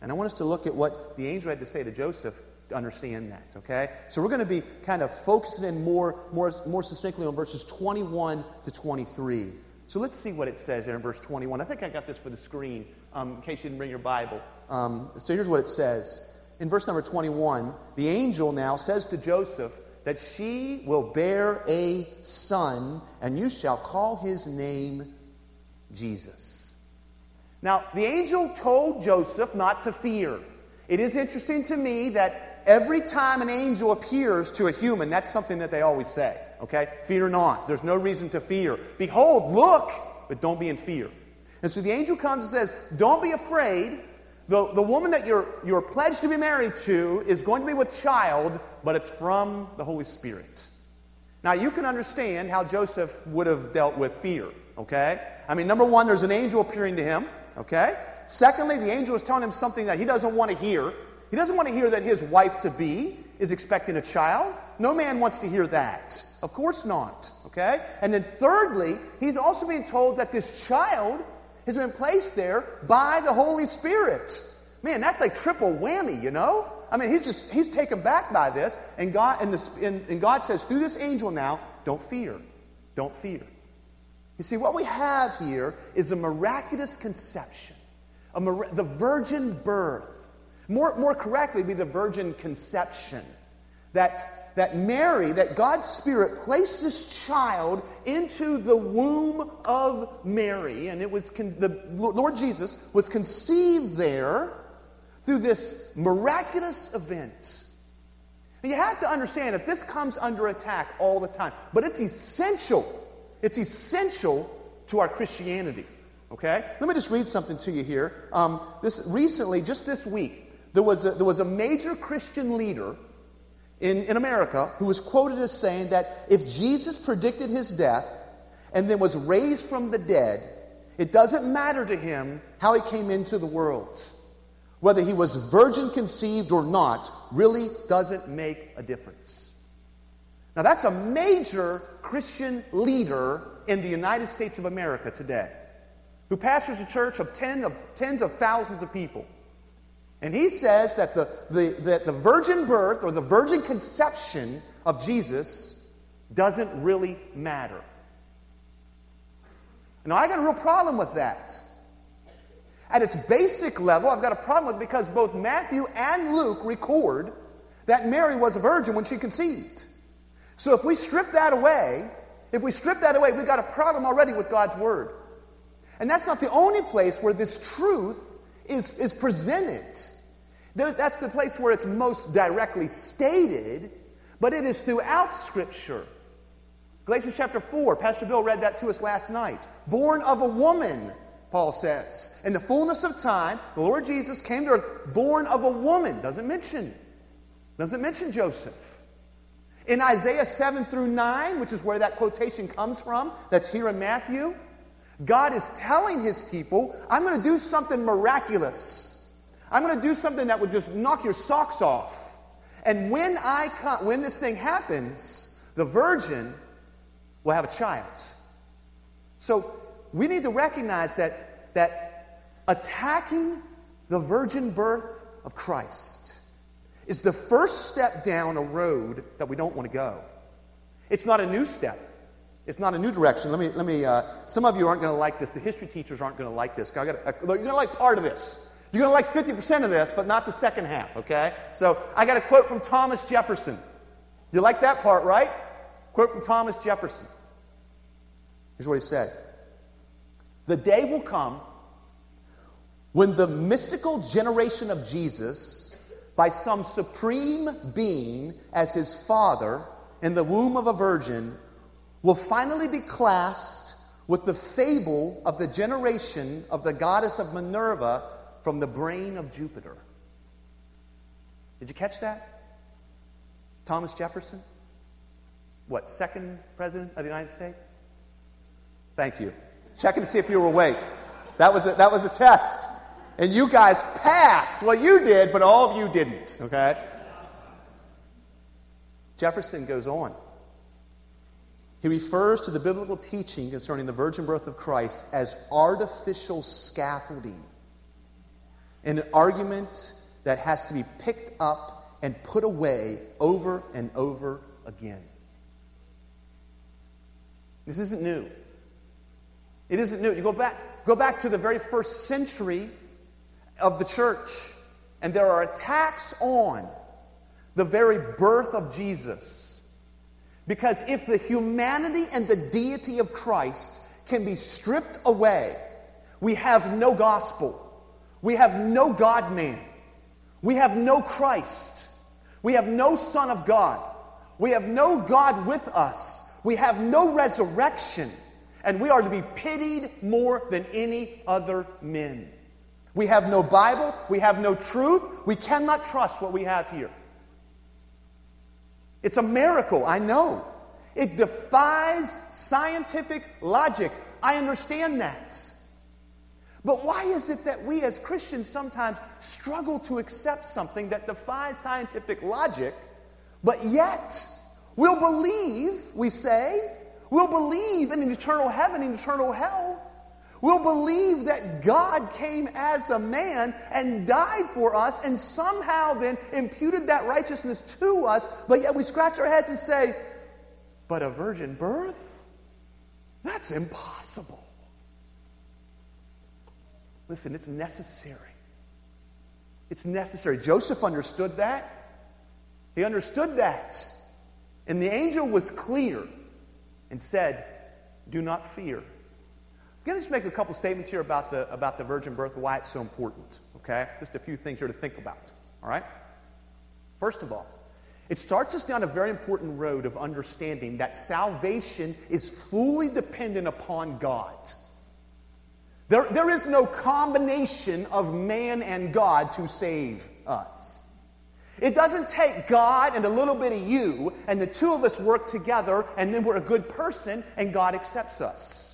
And 0.00 0.10
I 0.10 0.14
want 0.14 0.26
us 0.32 0.38
to 0.38 0.44
look 0.44 0.66
at 0.66 0.74
what 0.74 1.16
the 1.16 1.26
angel 1.26 1.50
had 1.50 1.60
to 1.60 1.66
say 1.66 1.84
to 1.84 1.92
Joseph 1.92 2.40
understand 2.72 3.32
that, 3.32 3.46
okay? 3.56 3.90
So 4.08 4.22
we're 4.22 4.28
going 4.28 4.40
to 4.40 4.46
be 4.46 4.62
kind 4.84 5.02
of 5.02 5.10
focusing 5.24 5.64
in 5.64 5.84
more, 5.84 6.18
more, 6.32 6.52
more 6.66 6.82
succinctly 6.82 7.26
on 7.26 7.34
verses 7.34 7.64
21 7.64 8.44
to 8.64 8.70
23. 8.70 9.52
So 9.86 10.00
let's 10.00 10.16
see 10.16 10.32
what 10.32 10.48
it 10.48 10.58
says 10.58 10.86
there 10.86 10.96
in 10.96 11.02
verse 11.02 11.20
21. 11.20 11.60
I 11.60 11.64
think 11.64 11.82
I 11.82 11.88
got 11.88 12.06
this 12.06 12.18
for 12.18 12.30
the 12.30 12.36
screen 12.36 12.86
um, 13.14 13.36
in 13.36 13.42
case 13.42 13.58
you 13.58 13.70
didn't 13.70 13.78
bring 13.78 13.90
your 13.90 13.98
Bible. 13.98 14.40
Um, 14.68 15.10
so 15.22 15.34
here's 15.34 15.48
what 15.48 15.60
it 15.60 15.68
says. 15.68 16.36
In 16.60 16.68
verse 16.68 16.86
number 16.86 17.02
21, 17.02 17.72
the 17.96 18.08
angel 18.08 18.52
now 18.52 18.76
says 18.76 19.06
to 19.06 19.16
Joseph, 19.16 19.72
that 20.08 20.18
she 20.18 20.80
will 20.86 21.12
bear 21.12 21.62
a 21.68 22.08
son, 22.22 23.02
and 23.20 23.38
you 23.38 23.50
shall 23.50 23.76
call 23.76 24.16
his 24.16 24.46
name 24.46 25.04
Jesus. 25.92 26.90
Now, 27.60 27.84
the 27.94 28.06
angel 28.06 28.48
told 28.56 29.02
Joseph 29.02 29.54
not 29.54 29.84
to 29.84 29.92
fear. 29.92 30.38
It 30.88 30.98
is 30.98 31.14
interesting 31.14 31.62
to 31.64 31.76
me 31.76 32.08
that 32.10 32.47
every 32.68 33.00
time 33.00 33.42
an 33.42 33.50
angel 33.50 33.90
appears 33.90 34.52
to 34.52 34.68
a 34.68 34.72
human, 34.72 35.10
that's 35.10 35.32
something 35.32 35.58
that 35.58 35.72
they 35.72 35.82
always 35.82 36.06
say. 36.08 36.36
Okay? 36.60 36.88
Fear 37.04 37.30
not. 37.30 37.66
There's 37.66 37.82
no 37.82 37.96
reason 37.96 38.28
to 38.30 38.40
fear. 38.40 38.78
Behold, 38.98 39.52
look, 39.52 39.90
but 40.28 40.40
don't 40.40 40.60
be 40.60 40.68
in 40.68 40.76
fear. 40.76 41.10
And 41.62 41.72
so 41.72 41.80
the 41.80 41.90
angel 41.90 42.14
comes 42.14 42.44
and 42.44 42.52
says, 42.52 42.72
Don't 42.96 43.22
be 43.22 43.32
afraid. 43.32 43.98
The, 44.48 44.72
the 44.72 44.82
woman 44.82 45.10
that 45.10 45.26
you're, 45.26 45.46
you're 45.64 45.82
pledged 45.82 46.20
to 46.20 46.28
be 46.28 46.36
married 46.36 46.74
to 46.84 47.22
is 47.26 47.42
going 47.42 47.62
to 47.62 47.66
be 47.66 47.74
with 47.74 48.00
child, 48.02 48.58
but 48.82 48.96
it's 48.96 49.10
from 49.10 49.68
the 49.76 49.84
Holy 49.84 50.04
Spirit. 50.04 50.64
Now, 51.44 51.52
you 51.52 51.70
can 51.70 51.84
understand 51.84 52.50
how 52.50 52.64
Joseph 52.64 53.26
would 53.26 53.46
have 53.46 53.72
dealt 53.72 53.98
with 53.98 54.12
fear, 54.16 54.46
okay? 54.78 55.20
I 55.48 55.54
mean, 55.54 55.66
number 55.66 55.84
one, 55.84 56.06
there's 56.06 56.22
an 56.22 56.32
angel 56.32 56.62
appearing 56.62 56.96
to 56.96 57.04
him, 57.04 57.26
okay? 57.58 57.94
Secondly, 58.26 58.78
the 58.78 58.90
angel 58.90 59.14
is 59.14 59.22
telling 59.22 59.42
him 59.42 59.52
something 59.52 59.86
that 59.86 59.98
he 59.98 60.04
doesn't 60.04 60.34
want 60.34 60.50
to 60.50 60.56
hear. 60.56 60.92
He 61.30 61.36
doesn't 61.36 61.56
want 61.56 61.68
to 61.68 61.74
hear 61.74 61.90
that 61.90 62.02
his 62.02 62.22
wife 62.22 62.60
to 62.60 62.70
be 62.70 63.16
is 63.38 63.50
expecting 63.50 63.96
a 63.96 64.02
child. 64.02 64.54
No 64.78 64.94
man 64.94 65.20
wants 65.20 65.38
to 65.40 65.48
hear 65.48 65.66
that. 65.68 66.24
Of 66.42 66.52
course 66.52 66.84
not, 66.84 67.30
okay? 67.46 67.80
And 68.00 68.14
then 68.14 68.22
thirdly, 68.22 68.96
he's 69.20 69.36
also 69.36 69.66
being 69.66 69.84
told 69.84 70.16
that 70.18 70.32
this 70.32 70.66
child 70.66 71.22
has 71.66 71.76
been 71.76 71.92
placed 71.92 72.36
there 72.36 72.64
by 72.86 73.20
the 73.24 73.32
Holy 73.32 73.66
Spirit. 73.66 74.40
Man, 74.82 75.00
that's 75.00 75.20
like 75.20 75.36
triple 75.36 75.72
whammy, 75.72 76.22
you 76.22 76.30
know? 76.30 76.66
I 76.90 76.96
mean, 76.96 77.10
he's 77.10 77.24
just, 77.24 77.50
he's 77.50 77.68
taken 77.68 78.00
back 78.00 78.32
by 78.32 78.50
this, 78.50 78.78
and 78.96 79.12
God, 79.12 79.42
and, 79.42 79.52
the, 79.52 79.86
and, 79.86 80.08
and 80.08 80.20
God 80.20 80.44
says 80.44 80.62
through 80.64 80.78
this 80.78 80.96
angel 80.96 81.30
now, 81.30 81.60
don't 81.84 82.00
fear. 82.00 82.36
Don't 82.94 83.14
fear. 83.14 83.42
You 84.38 84.44
see, 84.44 84.56
what 84.56 84.74
we 84.74 84.84
have 84.84 85.36
here 85.38 85.74
is 85.94 86.12
a 86.12 86.16
miraculous 86.16 86.96
conception, 86.96 87.76
a 88.34 88.40
the 88.72 88.84
virgin 88.84 89.52
birth. 89.64 90.17
More, 90.68 90.94
more 90.96 91.14
correctly, 91.14 91.62
be 91.62 91.74
the 91.74 91.84
virgin 91.84 92.34
conception. 92.34 93.22
That 93.94 94.38
that 94.58 94.76
Mary, 94.76 95.32
that 95.32 95.54
God's 95.54 95.88
Spirit 95.88 96.42
placed 96.42 96.82
this 96.82 97.26
child 97.26 97.82
into 98.06 98.58
the 98.58 98.76
womb 98.76 99.50
of 99.64 100.24
Mary, 100.24 100.88
and 100.88 101.00
it 101.00 101.10
was 101.10 101.30
con- 101.30 101.54
the 101.58 101.80
Lord 101.92 102.36
Jesus 102.36 102.90
was 102.92 103.08
conceived 103.08 103.96
there 103.96 104.52
through 105.24 105.38
this 105.38 105.92
miraculous 105.94 106.92
event. 106.94 107.64
And 108.62 108.72
you 108.72 108.76
have 108.76 108.98
to 109.00 109.08
understand 109.08 109.54
that 109.54 109.64
this 109.64 109.84
comes 109.84 110.16
under 110.16 110.48
attack 110.48 110.88
all 110.98 111.20
the 111.20 111.28
time, 111.28 111.52
but 111.72 111.84
it's 111.84 112.00
essential. 112.00 112.84
It's 113.42 113.58
essential 113.58 114.50
to 114.88 114.98
our 114.98 115.08
Christianity. 115.08 115.86
Okay? 116.32 116.64
Let 116.80 116.88
me 116.88 116.94
just 116.94 117.10
read 117.10 117.28
something 117.28 117.56
to 117.58 117.70
you 117.70 117.84
here. 117.84 118.28
Um, 118.32 118.60
this 118.82 119.04
recently, 119.06 119.62
just 119.62 119.86
this 119.86 120.04
week, 120.04 120.50
there 120.78 120.84
was 120.84 121.04
a, 121.04 121.10
there 121.10 121.24
was 121.24 121.40
a 121.40 121.44
major 121.44 121.96
Christian 121.96 122.56
leader 122.56 122.94
in, 123.80 124.04
in 124.04 124.16
America 124.16 124.70
who 124.78 124.84
was 124.84 125.00
quoted 125.00 125.40
as 125.40 125.50
saying 125.50 125.88
that 125.88 126.24
if 126.30 126.46
Jesus 126.46 126.96
predicted 126.96 127.50
his 127.50 127.72
death 127.72 128.06
and 128.72 128.88
then 128.88 129.00
was 129.00 129.16
raised 129.16 129.68
from 129.68 129.90
the 129.90 129.98
dead, 129.98 130.40
it 130.96 131.10
doesn't 131.10 131.52
matter 131.52 131.84
to 131.84 131.96
him 131.96 132.40
how 132.58 132.74
he 132.74 132.80
came 132.92 133.10
into 133.10 133.38
the 133.38 133.46
world. 133.46 134.00
whether 134.80 135.02
he 135.02 135.12
was 135.12 135.34
virgin 135.36 135.90
conceived 135.90 136.52
or 136.52 136.62
not, 136.62 137.10
really 137.32 137.68
doesn't 137.88 138.28
make 138.28 138.70
a 138.76 138.82
difference. 138.82 139.56
Now, 140.54 140.62
that's 140.62 140.84
a 140.84 140.90
major 140.90 141.82
Christian 142.02 142.64
leader 142.72 143.42
in 143.66 143.82
the 143.82 143.88
United 143.88 144.28
States 144.28 144.58
of 144.58 144.64
America 144.64 145.10
today 145.10 145.50
who 146.28 146.36
pastors 146.36 146.80
a 146.80 146.86
church 146.86 147.20
of, 147.20 147.32
ten 147.34 147.64
of 147.64 147.74
tens 147.94 148.22
of 148.22 148.32
thousands 148.34 148.82
of 148.82 148.92
people. 148.92 149.24
And 150.20 150.34
he 150.34 150.50
says 150.50 150.94
that 150.96 151.14
the, 151.14 151.28
the, 151.50 151.76
that 151.82 152.04
the 152.04 152.12
virgin 152.12 152.66
birth 152.66 153.04
or 153.04 153.12
the 153.12 153.20
virgin 153.20 153.62
conception 153.62 154.60
of 154.84 155.04
Jesus 155.04 155.98
doesn't 156.34 156.82
really 156.82 157.16
matter. 157.34 157.80
Now, 160.04 160.16
I 160.16 160.26
got 160.26 160.38
a 160.38 160.42
real 160.42 160.54
problem 160.54 160.96
with 160.96 161.14
that. 161.14 161.58
At 162.90 163.02
its 163.02 163.14
basic 163.14 163.78
level, 163.80 164.08
I've 164.08 164.22
got 164.22 164.32
a 164.32 164.36
problem 164.36 164.72
with 164.72 164.82
it 164.82 164.86
because 164.88 165.06
both 165.08 165.34
Matthew 165.34 165.86
and 165.94 166.34
Luke 166.34 166.60
record 166.64 167.32
that 167.86 168.08
Mary 168.08 168.34
was 168.34 168.56
a 168.56 168.60
virgin 168.60 168.94
when 168.94 169.04
she 169.04 169.16
conceived. 169.18 169.84
So 170.56 170.74
if 170.74 170.84
we 170.84 170.94
strip 170.94 171.30
that 171.32 171.52
away, 171.52 172.10
if 172.52 172.62
we 172.62 172.70
strip 172.70 173.00
that 173.00 173.14
away, 173.16 173.32
we've 173.32 173.46
got 173.46 173.58
a 173.58 173.64
problem 173.74 174.06
already 174.06 174.32
with 174.32 174.50
God's 174.50 174.74
Word. 174.76 175.10
And 176.00 176.08
that's 176.08 176.26
not 176.26 176.40
the 176.40 176.50
only 176.50 176.80
place 176.82 177.20
where 177.20 177.34
this 177.34 177.74
truth 177.76 178.18
is, 178.68 178.96
is 178.98 179.12
presented. 179.12 180.00
That's 180.74 181.18
the 181.18 181.28
place 181.28 181.58
where 181.58 181.72
it's 181.72 181.86
most 181.86 182.32
directly 182.32 182.88
stated, 182.88 183.90
but 184.40 184.52
it 184.52 184.64
is 184.64 184.80
throughout 184.80 185.36
Scripture. 185.36 186.04
Galatians 187.04 187.36
chapter 187.36 187.58
4, 187.58 187.96
Pastor 187.96 188.26
Bill 188.26 188.42
read 188.42 188.60
that 188.60 188.78
to 188.78 188.88
us 188.88 189.00
last 189.00 189.30
night. 189.30 189.58
Born 189.86 190.22
of 190.22 190.42
a 190.42 190.46
woman, 190.46 191.10
Paul 191.50 191.72
says. 191.72 192.42
In 192.44 192.52
the 192.52 192.60
fullness 192.60 193.02
of 193.02 193.18
time, 193.18 193.58
the 193.74 193.80
Lord 193.80 194.04
Jesus 194.04 194.40
came 194.40 194.64
to 194.64 194.72
earth, 194.72 195.14
born 195.14 195.46
of 195.46 195.64
a 195.64 195.70
woman. 195.70 196.20
Doesn't 196.20 196.46
mention, 196.46 196.92
doesn't 197.78 198.02
mention 198.02 198.30
Joseph. 198.30 199.00
In 199.86 200.02
Isaiah 200.02 200.44
7 200.44 200.84
through 200.84 201.08
9, 201.08 201.58
which 201.58 201.72
is 201.72 201.82
where 201.82 201.98
that 201.98 202.16
quotation 202.16 202.68
comes 202.68 203.00
from, 203.00 203.32
that's 203.50 203.72
here 203.72 203.88
in 203.88 203.98
Matthew, 203.98 204.54
God 205.24 205.52
is 205.52 205.68
telling 205.76 206.22
his 206.22 206.42
people, 206.42 206.94
I'm 207.10 207.24
going 207.24 207.36
to 207.36 207.42
do 207.42 207.58
something 207.58 208.04
miraculous. 208.04 209.44
I'm 209.70 209.82
going 209.82 209.96
to 209.96 210.02
do 210.02 210.14
something 210.14 210.46
that 210.46 210.58
would 210.58 210.70
just 210.70 210.94
knock 210.94 211.24
your 211.24 211.32
socks 211.32 211.82
off. 211.82 212.36
And 212.84 213.10
when 213.10 213.36
I 213.38 213.68
come, 213.80 214.06
when 214.06 214.22
this 214.22 214.38
thing 214.38 214.54
happens, 214.54 215.72
the 215.74 215.84
virgin 215.84 216.54
will 217.44 217.52
have 217.52 217.64
a 217.64 217.76
child. 217.76 218.06
So 219.40 219.70
we 220.12 220.26
need 220.26 220.42
to 220.44 220.50
recognize 220.50 221.14
that, 221.16 221.74
that 221.74 222.40
attacking 222.68 223.58
the 224.08 224.18
virgin 224.18 224.70
birth 224.70 225.04
of 225.44 225.54
Christ 225.54 226.34
is 227.06 227.20
the 227.20 227.32
first 227.32 227.92
step 227.92 228.24
down 228.24 228.56
a 228.56 228.62
road 228.62 229.24
that 229.38 229.48
we 229.48 229.56
don't 229.56 229.74
want 229.74 229.88
to 229.88 229.92
go. 229.92 230.18
It's 231.10 231.26
not 231.26 231.40
a 231.40 231.46
new 231.46 231.64
step. 231.64 231.98
It's 232.68 232.78
not 232.78 232.92
a 232.92 232.98
new 232.98 233.10
direction. 233.10 233.50
Let 233.50 233.58
me, 233.58 233.70
let 233.70 233.86
me, 233.86 234.04
uh, 234.04 234.22
some 234.46 234.66
of 234.66 234.76
you 234.76 234.86
aren't 234.86 235.00
going 235.00 235.12
to 235.12 235.18
like 235.18 235.38
this. 235.38 235.48
The 235.48 235.58
history 235.58 235.86
teachers 235.86 236.20
aren't 236.20 236.36
going 236.36 236.50
to 236.50 236.54
like 236.54 236.76
this. 236.76 236.94
I 236.94 237.06
got 237.06 237.16
uh, 237.26 237.32
you're 237.40 237.56
going 237.56 237.64
to 237.64 237.74
like 237.74 237.94
part 237.94 238.18
of 238.18 238.24
this. 238.24 238.68
You're 238.92 239.00
going 239.00 239.08
to 239.08 239.14
like 239.14 239.32
50% 239.32 239.84
of 239.84 239.90
this, 239.90 240.12
but 240.14 240.26
not 240.26 240.44
the 240.44 240.52
second 240.52 240.84
half, 240.84 241.16
okay? 241.16 241.54
So 241.72 241.96
I 242.14 242.26
got 242.26 242.36
a 242.36 242.42
quote 242.42 242.66
from 242.66 242.80
Thomas 242.80 243.26
Jefferson. 243.26 243.78
You 244.52 244.60
like 244.60 244.82
that 244.82 244.98
part, 244.98 245.24
right? 245.24 245.48
Quote 246.12 246.30
from 246.30 246.42
Thomas 246.42 246.76
Jefferson. 246.76 247.26
Here's 248.76 248.86
what 248.86 248.96
he 248.96 249.00
said 249.00 249.32
The 250.66 250.76
day 250.76 251.06
will 251.06 251.22
come 251.22 251.62
when 253.12 253.34
the 253.34 253.46
mystical 253.46 254.28
generation 254.28 254.90
of 254.90 255.08
Jesus, 255.08 256.12
by 256.36 256.50
some 256.50 256.84
supreme 256.84 257.70
being 257.94 258.52
as 258.74 258.92
his 258.92 259.14
father 259.26 259.84
in 260.20 260.34
the 260.34 260.44
womb 260.44 260.76
of 260.76 260.86
a 260.86 260.92
virgin, 260.92 261.56
will 262.22 262.34
finally 262.34 262.88
be 262.88 263.00
classed 263.00 263.94
with 264.26 264.44
the 264.44 264.54
fable 264.54 265.42
of 265.46 265.58
the 265.58 265.66
generation 265.66 266.64
of 266.70 266.84
the 266.84 266.92
goddess 266.92 267.38
of 267.38 267.54
Minerva 267.54 268.22
from 268.62 268.80
the 268.80 268.86
brain 268.86 269.36
of 269.36 269.50
Jupiter. 269.50 269.96
Did 271.80 271.88
you 271.88 271.94
catch 271.94 272.20
that? 272.20 272.48
Thomas 273.86 274.12
Jefferson? 274.14 274.60
What, 275.86 276.10
second 276.10 276.58
president 276.76 277.12
of 277.16 277.24
the 277.24 277.30
United 277.30 277.50
States? 277.50 277.78
Thank 279.16 279.40
you. 279.40 279.52
Checking 279.98 280.22
to 280.22 280.28
see 280.28 280.38
if 280.38 280.50
you 280.50 280.60
were 280.60 280.66
awake. 280.66 280.96
That 281.56 281.72
was 281.72 281.86
a, 281.86 281.94
that 281.94 282.12
was 282.12 282.24
a 282.24 282.28
test. 282.28 282.86
And 283.38 283.52
you 283.52 283.68
guys 283.68 284.00
passed. 284.16 284.82
Well, 284.82 284.94
you 284.94 285.20
did, 285.20 285.52
but 285.52 285.62
all 285.62 285.90
of 285.90 285.96
you 285.96 286.12
didn't, 286.12 286.58
okay? 286.60 287.02
Jefferson 289.38 289.86
goes 289.86 290.06
on. 290.06 290.34
He 292.08 292.14
refers 292.14 292.62
to 292.62 292.70
the 292.70 292.80
biblical 292.80 293.18
teaching 293.18 293.70
concerning 293.70 294.06
the 294.06 294.12
virgin 294.12 294.46
birth 294.46 294.66
of 294.66 294.78
Christ 294.78 295.26
as 295.30 295.54
artificial 295.70 296.62
scaffolding, 296.62 297.60
an 299.04 299.24
argument 299.34 300.14
that 300.44 300.58
has 300.58 300.86
to 300.86 300.94
be 300.94 301.04
picked 301.18 301.52
up 301.60 302.16
and 302.22 302.34
put 302.44 302.64
away 302.64 303.18
over 303.40 303.82
and 303.92 304.10
over 304.14 304.62
again. 304.86 305.20
This 307.84 307.98
isn't 307.98 308.22
new. 308.22 308.48
It 309.90 310.00
isn't 310.00 310.22
new. 310.22 310.32
You 310.32 310.42
go 310.42 310.54
back, 310.54 310.76
go 311.04 311.14
back 311.14 311.42
to 311.42 311.50
the 311.50 311.58
very 311.58 311.78
first 311.78 312.26
century 312.26 312.88
of 313.82 313.98
the 313.98 314.06
church, 314.06 314.72
and 315.20 315.34
there 315.34 315.46
are 315.46 315.62
attacks 315.62 316.34
on 316.40 316.88
the 317.74 317.84
very 317.84 318.34
birth 318.38 318.72
of 318.72 318.96
Jesus 318.96 319.67
because 320.68 321.02
if 321.08 321.26
the 321.26 321.38
humanity 321.38 322.26
and 322.32 322.46
the 322.46 322.54
deity 322.54 323.18
of 323.18 323.32
Christ 323.32 324.02
can 324.28 324.44
be 324.44 324.54
stripped 324.54 325.18
away, 325.24 325.74
we 326.40 326.54
have 326.54 326.96
no 326.96 327.14
gospel. 327.14 327.84
We 328.42 328.54
have 328.54 328.78
no 328.78 329.12
God 329.12 329.52
man. 329.52 329.78
We 330.62 330.74
have 330.74 330.96
no 330.96 331.22
Christ. 331.22 332.10
We 332.62 332.74
have 332.74 332.86
no 332.86 333.16
Son 333.16 333.50
of 333.50 333.64
God. 333.66 333.98
We 334.58 334.70
have 334.70 334.86
no 334.86 335.20
God 335.20 335.66
with 335.66 335.88
us. 335.88 336.60
We 336.64 336.76
have 336.76 337.00
no 337.00 337.34
resurrection. 337.34 338.30
And 338.84 339.00
we 339.00 339.08
are 339.08 339.22
to 339.22 339.30
be 339.30 339.42
pitied 339.56 340.10
more 340.22 340.62
than 340.70 340.84
any 340.92 341.42
other 341.46 341.86
men. 342.02 342.50
We 343.14 343.26
have 343.26 343.48
no 343.48 343.62
Bible. 343.62 344.14
We 344.28 344.38
have 344.40 344.60
no 344.60 344.74
truth. 344.74 345.22
We 345.46 345.56
cannot 345.56 346.04
trust 346.04 346.42
what 346.42 346.52
we 346.52 346.64
have 346.64 346.88
here. 346.90 347.10
It's 349.22 349.36
a 349.36 349.42
miracle, 349.42 350.06
I 350.06 350.18
know. 350.18 350.64
It 351.14 351.36
defies 351.36 352.30
scientific 352.30 353.42
logic. 353.60 354.12
I 354.42 354.56
understand 354.56 355.20
that. 355.20 355.60
But 356.84 357.04
why 357.04 357.24
is 357.24 357.50
it 357.50 357.64
that 357.64 357.82
we 357.84 358.02
as 358.02 358.18
Christians 358.18 358.68
sometimes 358.68 359.18
struggle 359.40 359.98
to 360.00 360.18
accept 360.18 360.64
something 360.64 361.08
that 361.08 361.26
defies 361.26 361.76
scientific 361.76 362.42
logic, 362.42 362.94
but 363.64 363.84
yet 363.84 364.42
we'll 364.96 365.18
believe, 365.18 366.00
we 366.14 366.30
say, 366.30 366.96
we'll 367.30 367.48
believe 367.48 368.12
in 368.12 368.22
an 368.22 368.30
eternal 368.30 368.68
heaven 368.68 369.02
and 369.02 369.18
eternal 369.18 369.52
hell, 369.52 370.07
We'll 370.60 370.82
believe 370.82 371.44
that 371.44 371.84
God 371.84 372.32
came 372.32 372.68
as 372.74 373.10
a 373.10 373.18
man 373.18 373.74
and 373.92 374.26
died 374.26 374.66
for 374.74 374.96
us 374.96 375.24
and 375.24 375.38
somehow 375.38 376.14
then 376.14 376.36
imputed 376.52 377.06
that 377.06 377.26
righteousness 377.26 377.82
to 378.00 378.26
us, 378.26 378.48
but 378.68 378.80
yet 378.80 378.94
we 378.94 379.04
scratch 379.04 379.38
our 379.38 379.46
heads 379.46 379.68
and 379.68 379.78
say, 379.78 380.14
but 381.06 381.22
a 381.22 381.30
virgin 381.30 381.74
birth? 381.74 382.16
That's 383.44 383.70
impossible. 383.70 384.62
Listen, 387.28 387.54
it's 387.54 387.68
necessary. 387.68 388.38
It's 389.90 390.04
necessary. 390.04 390.58
Joseph 390.58 391.04
understood 391.04 391.56
that. 391.56 391.90
He 392.94 393.04
understood 393.04 393.56
that. 393.56 394.06
And 394.86 395.00
the 395.00 395.12
angel 395.12 395.48
was 395.48 395.70
clear 395.70 396.22
and 397.10 397.22
said, 397.22 397.64
Do 398.28 398.42
not 398.42 398.66
fear 398.66 399.02
going 400.08 400.18
to 400.18 400.22
just 400.22 400.30
make 400.30 400.44
a 400.44 400.50
couple 400.50 400.74
statements 400.74 401.10
here 401.10 401.20
about 401.20 401.50
the, 401.50 401.70
about 401.72 401.98
the 401.98 402.04
virgin 402.04 402.34
birth, 402.34 402.56
why 402.56 402.78
it's 402.78 402.90
so 402.90 403.00
important. 403.00 403.58
Okay? 403.76 404.08
Just 404.18 404.34
a 404.34 404.38
few 404.38 404.56
things 404.56 404.78
here 404.78 404.88
to 404.88 404.94
think 404.94 405.18
about. 405.18 405.52
All 405.82 405.88
right? 405.88 406.04
First 407.20 407.42
of 407.42 407.52
all, 407.52 407.66
it 408.28 408.38
starts 408.38 408.74
us 408.74 408.84
down 408.84 409.02
a 409.02 409.06
very 409.06 409.30
important 409.30 409.78
road 409.78 410.06
of 410.06 410.16
understanding 410.16 410.98
that 410.98 411.14
salvation 411.14 412.14
is 412.28 412.48
fully 412.48 413.08
dependent 413.08 413.68
upon 413.68 414.18
God. 414.18 414.54
There, 416.08 416.26
there 416.30 416.50
is 416.50 416.66
no 416.66 416.86
combination 416.86 418.06
of 418.06 418.34
man 418.34 418.82
and 418.82 419.12
God 419.12 419.52
to 419.54 419.68
save 419.68 420.26
us. 420.46 421.04
It 421.80 421.94
doesn't 421.94 422.28
take 422.28 422.66
God 422.66 423.14
and 423.14 423.24
a 423.24 423.28
little 423.28 423.54
bit 423.54 423.72
of 423.72 423.86
you, 423.86 424.32
and 424.48 424.60
the 424.60 424.66
two 424.66 424.94
of 424.94 425.04
us 425.04 425.20
work 425.20 425.48
together, 425.48 426.04
and 426.16 426.32
then 426.34 426.44
we're 426.44 426.56
a 426.56 426.60
good 426.60 426.88
person, 426.88 427.44
and 427.56 427.72
God 427.72 427.94
accepts 427.94 428.40
us. 428.40 428.87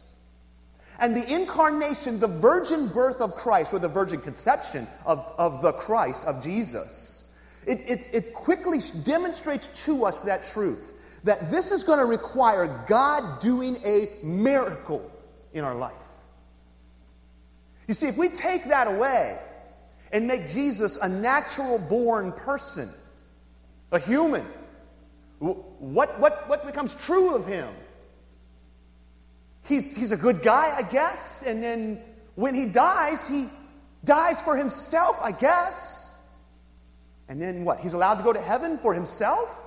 And 1.00 1.16
the 1.16 1.34
incarnation, 1.34 2.20
the 2.20 2.28
virgin 2.28 2.88
birth 2.88 3.20
of 3.20 3.34
Christ, 3.34 3.72
or 3.72 3.78
the 3.78 3.88
virgin 3.88 4.20
conception 4.20 4.86
of, 5.04 5.34
of 5.38 5.60
the 5.62 5.72
Christ, 5.72 6.24
of 6.24 6.42
Jesus, 6.42 7.36
it, 7.66 7.80
it, 7.88 8.08
it 8.12 8.34
quickly 8.34 8.78
demonstrates 9.04 9.84
to 9.86 10.04
us 10.04 10.22
that 10.22 10.44
truth 10.44 10.92
that 11.24 11.50
this 11.50 11.72
is 11.72 11.82
going 11.82 11.98
to 11.98 12.04
require 12.04 12.84
God 12.86 13.40
doing 13.40 13.78
a 13.84 14.08
miracle 14.22 15.10
in 15.54 15.64
our 15.64 15.74
life. 15.74 15.92
You 17.88 17.94
see, 17.94 18.06
if 18.06 18.16
we 18.16 18.28
take 18.28 18.64
that 18.66 18.86
away 18.86 19.38
and 20.12 20.26
make 20.26 20.46
Jesus 20.48 20.98
a 20.98 21.08
natural 21.08 21.78
born 21.78 22.32
person, 22.32 22.88
a 23.90 23.98
human, 23.98 24.44
what, 25.38 26.18
what, 26.20 26.48
what 26.48 26.66
becomes 26.66 26.94
true 26.94 27.34
of 27.34 27.46
him? 27.46 27.68
He's, 29.66 29.96
he's 29.96 30.10
a 30.10 30.16
good 30.16 30.42
guy, 30.42 30.74
I 30.76 30.82
guess, 30.82 31.42
and 31.46 31.62
then 31.62 31.98
when 32.34 32.54
he 32.54 32.66
dies, 32.66 33.26
he 33.26 33.48
dies 34.04 34.40
for 34.42 34.56
himself, 34.56 35.18
I 35.22 35.32
guess. 35.32 36.22
And 37.28 37.40
then 37.40 37.64
what? 37.64 37.80
He's 37.80 37.94
allowed 37.94 38.16
to 38.16 38.22
go 38.22 38.32
to 38.32 38.40
heaven 38.40 38.76
for 38.78 38.92
himself? 38.92 39.62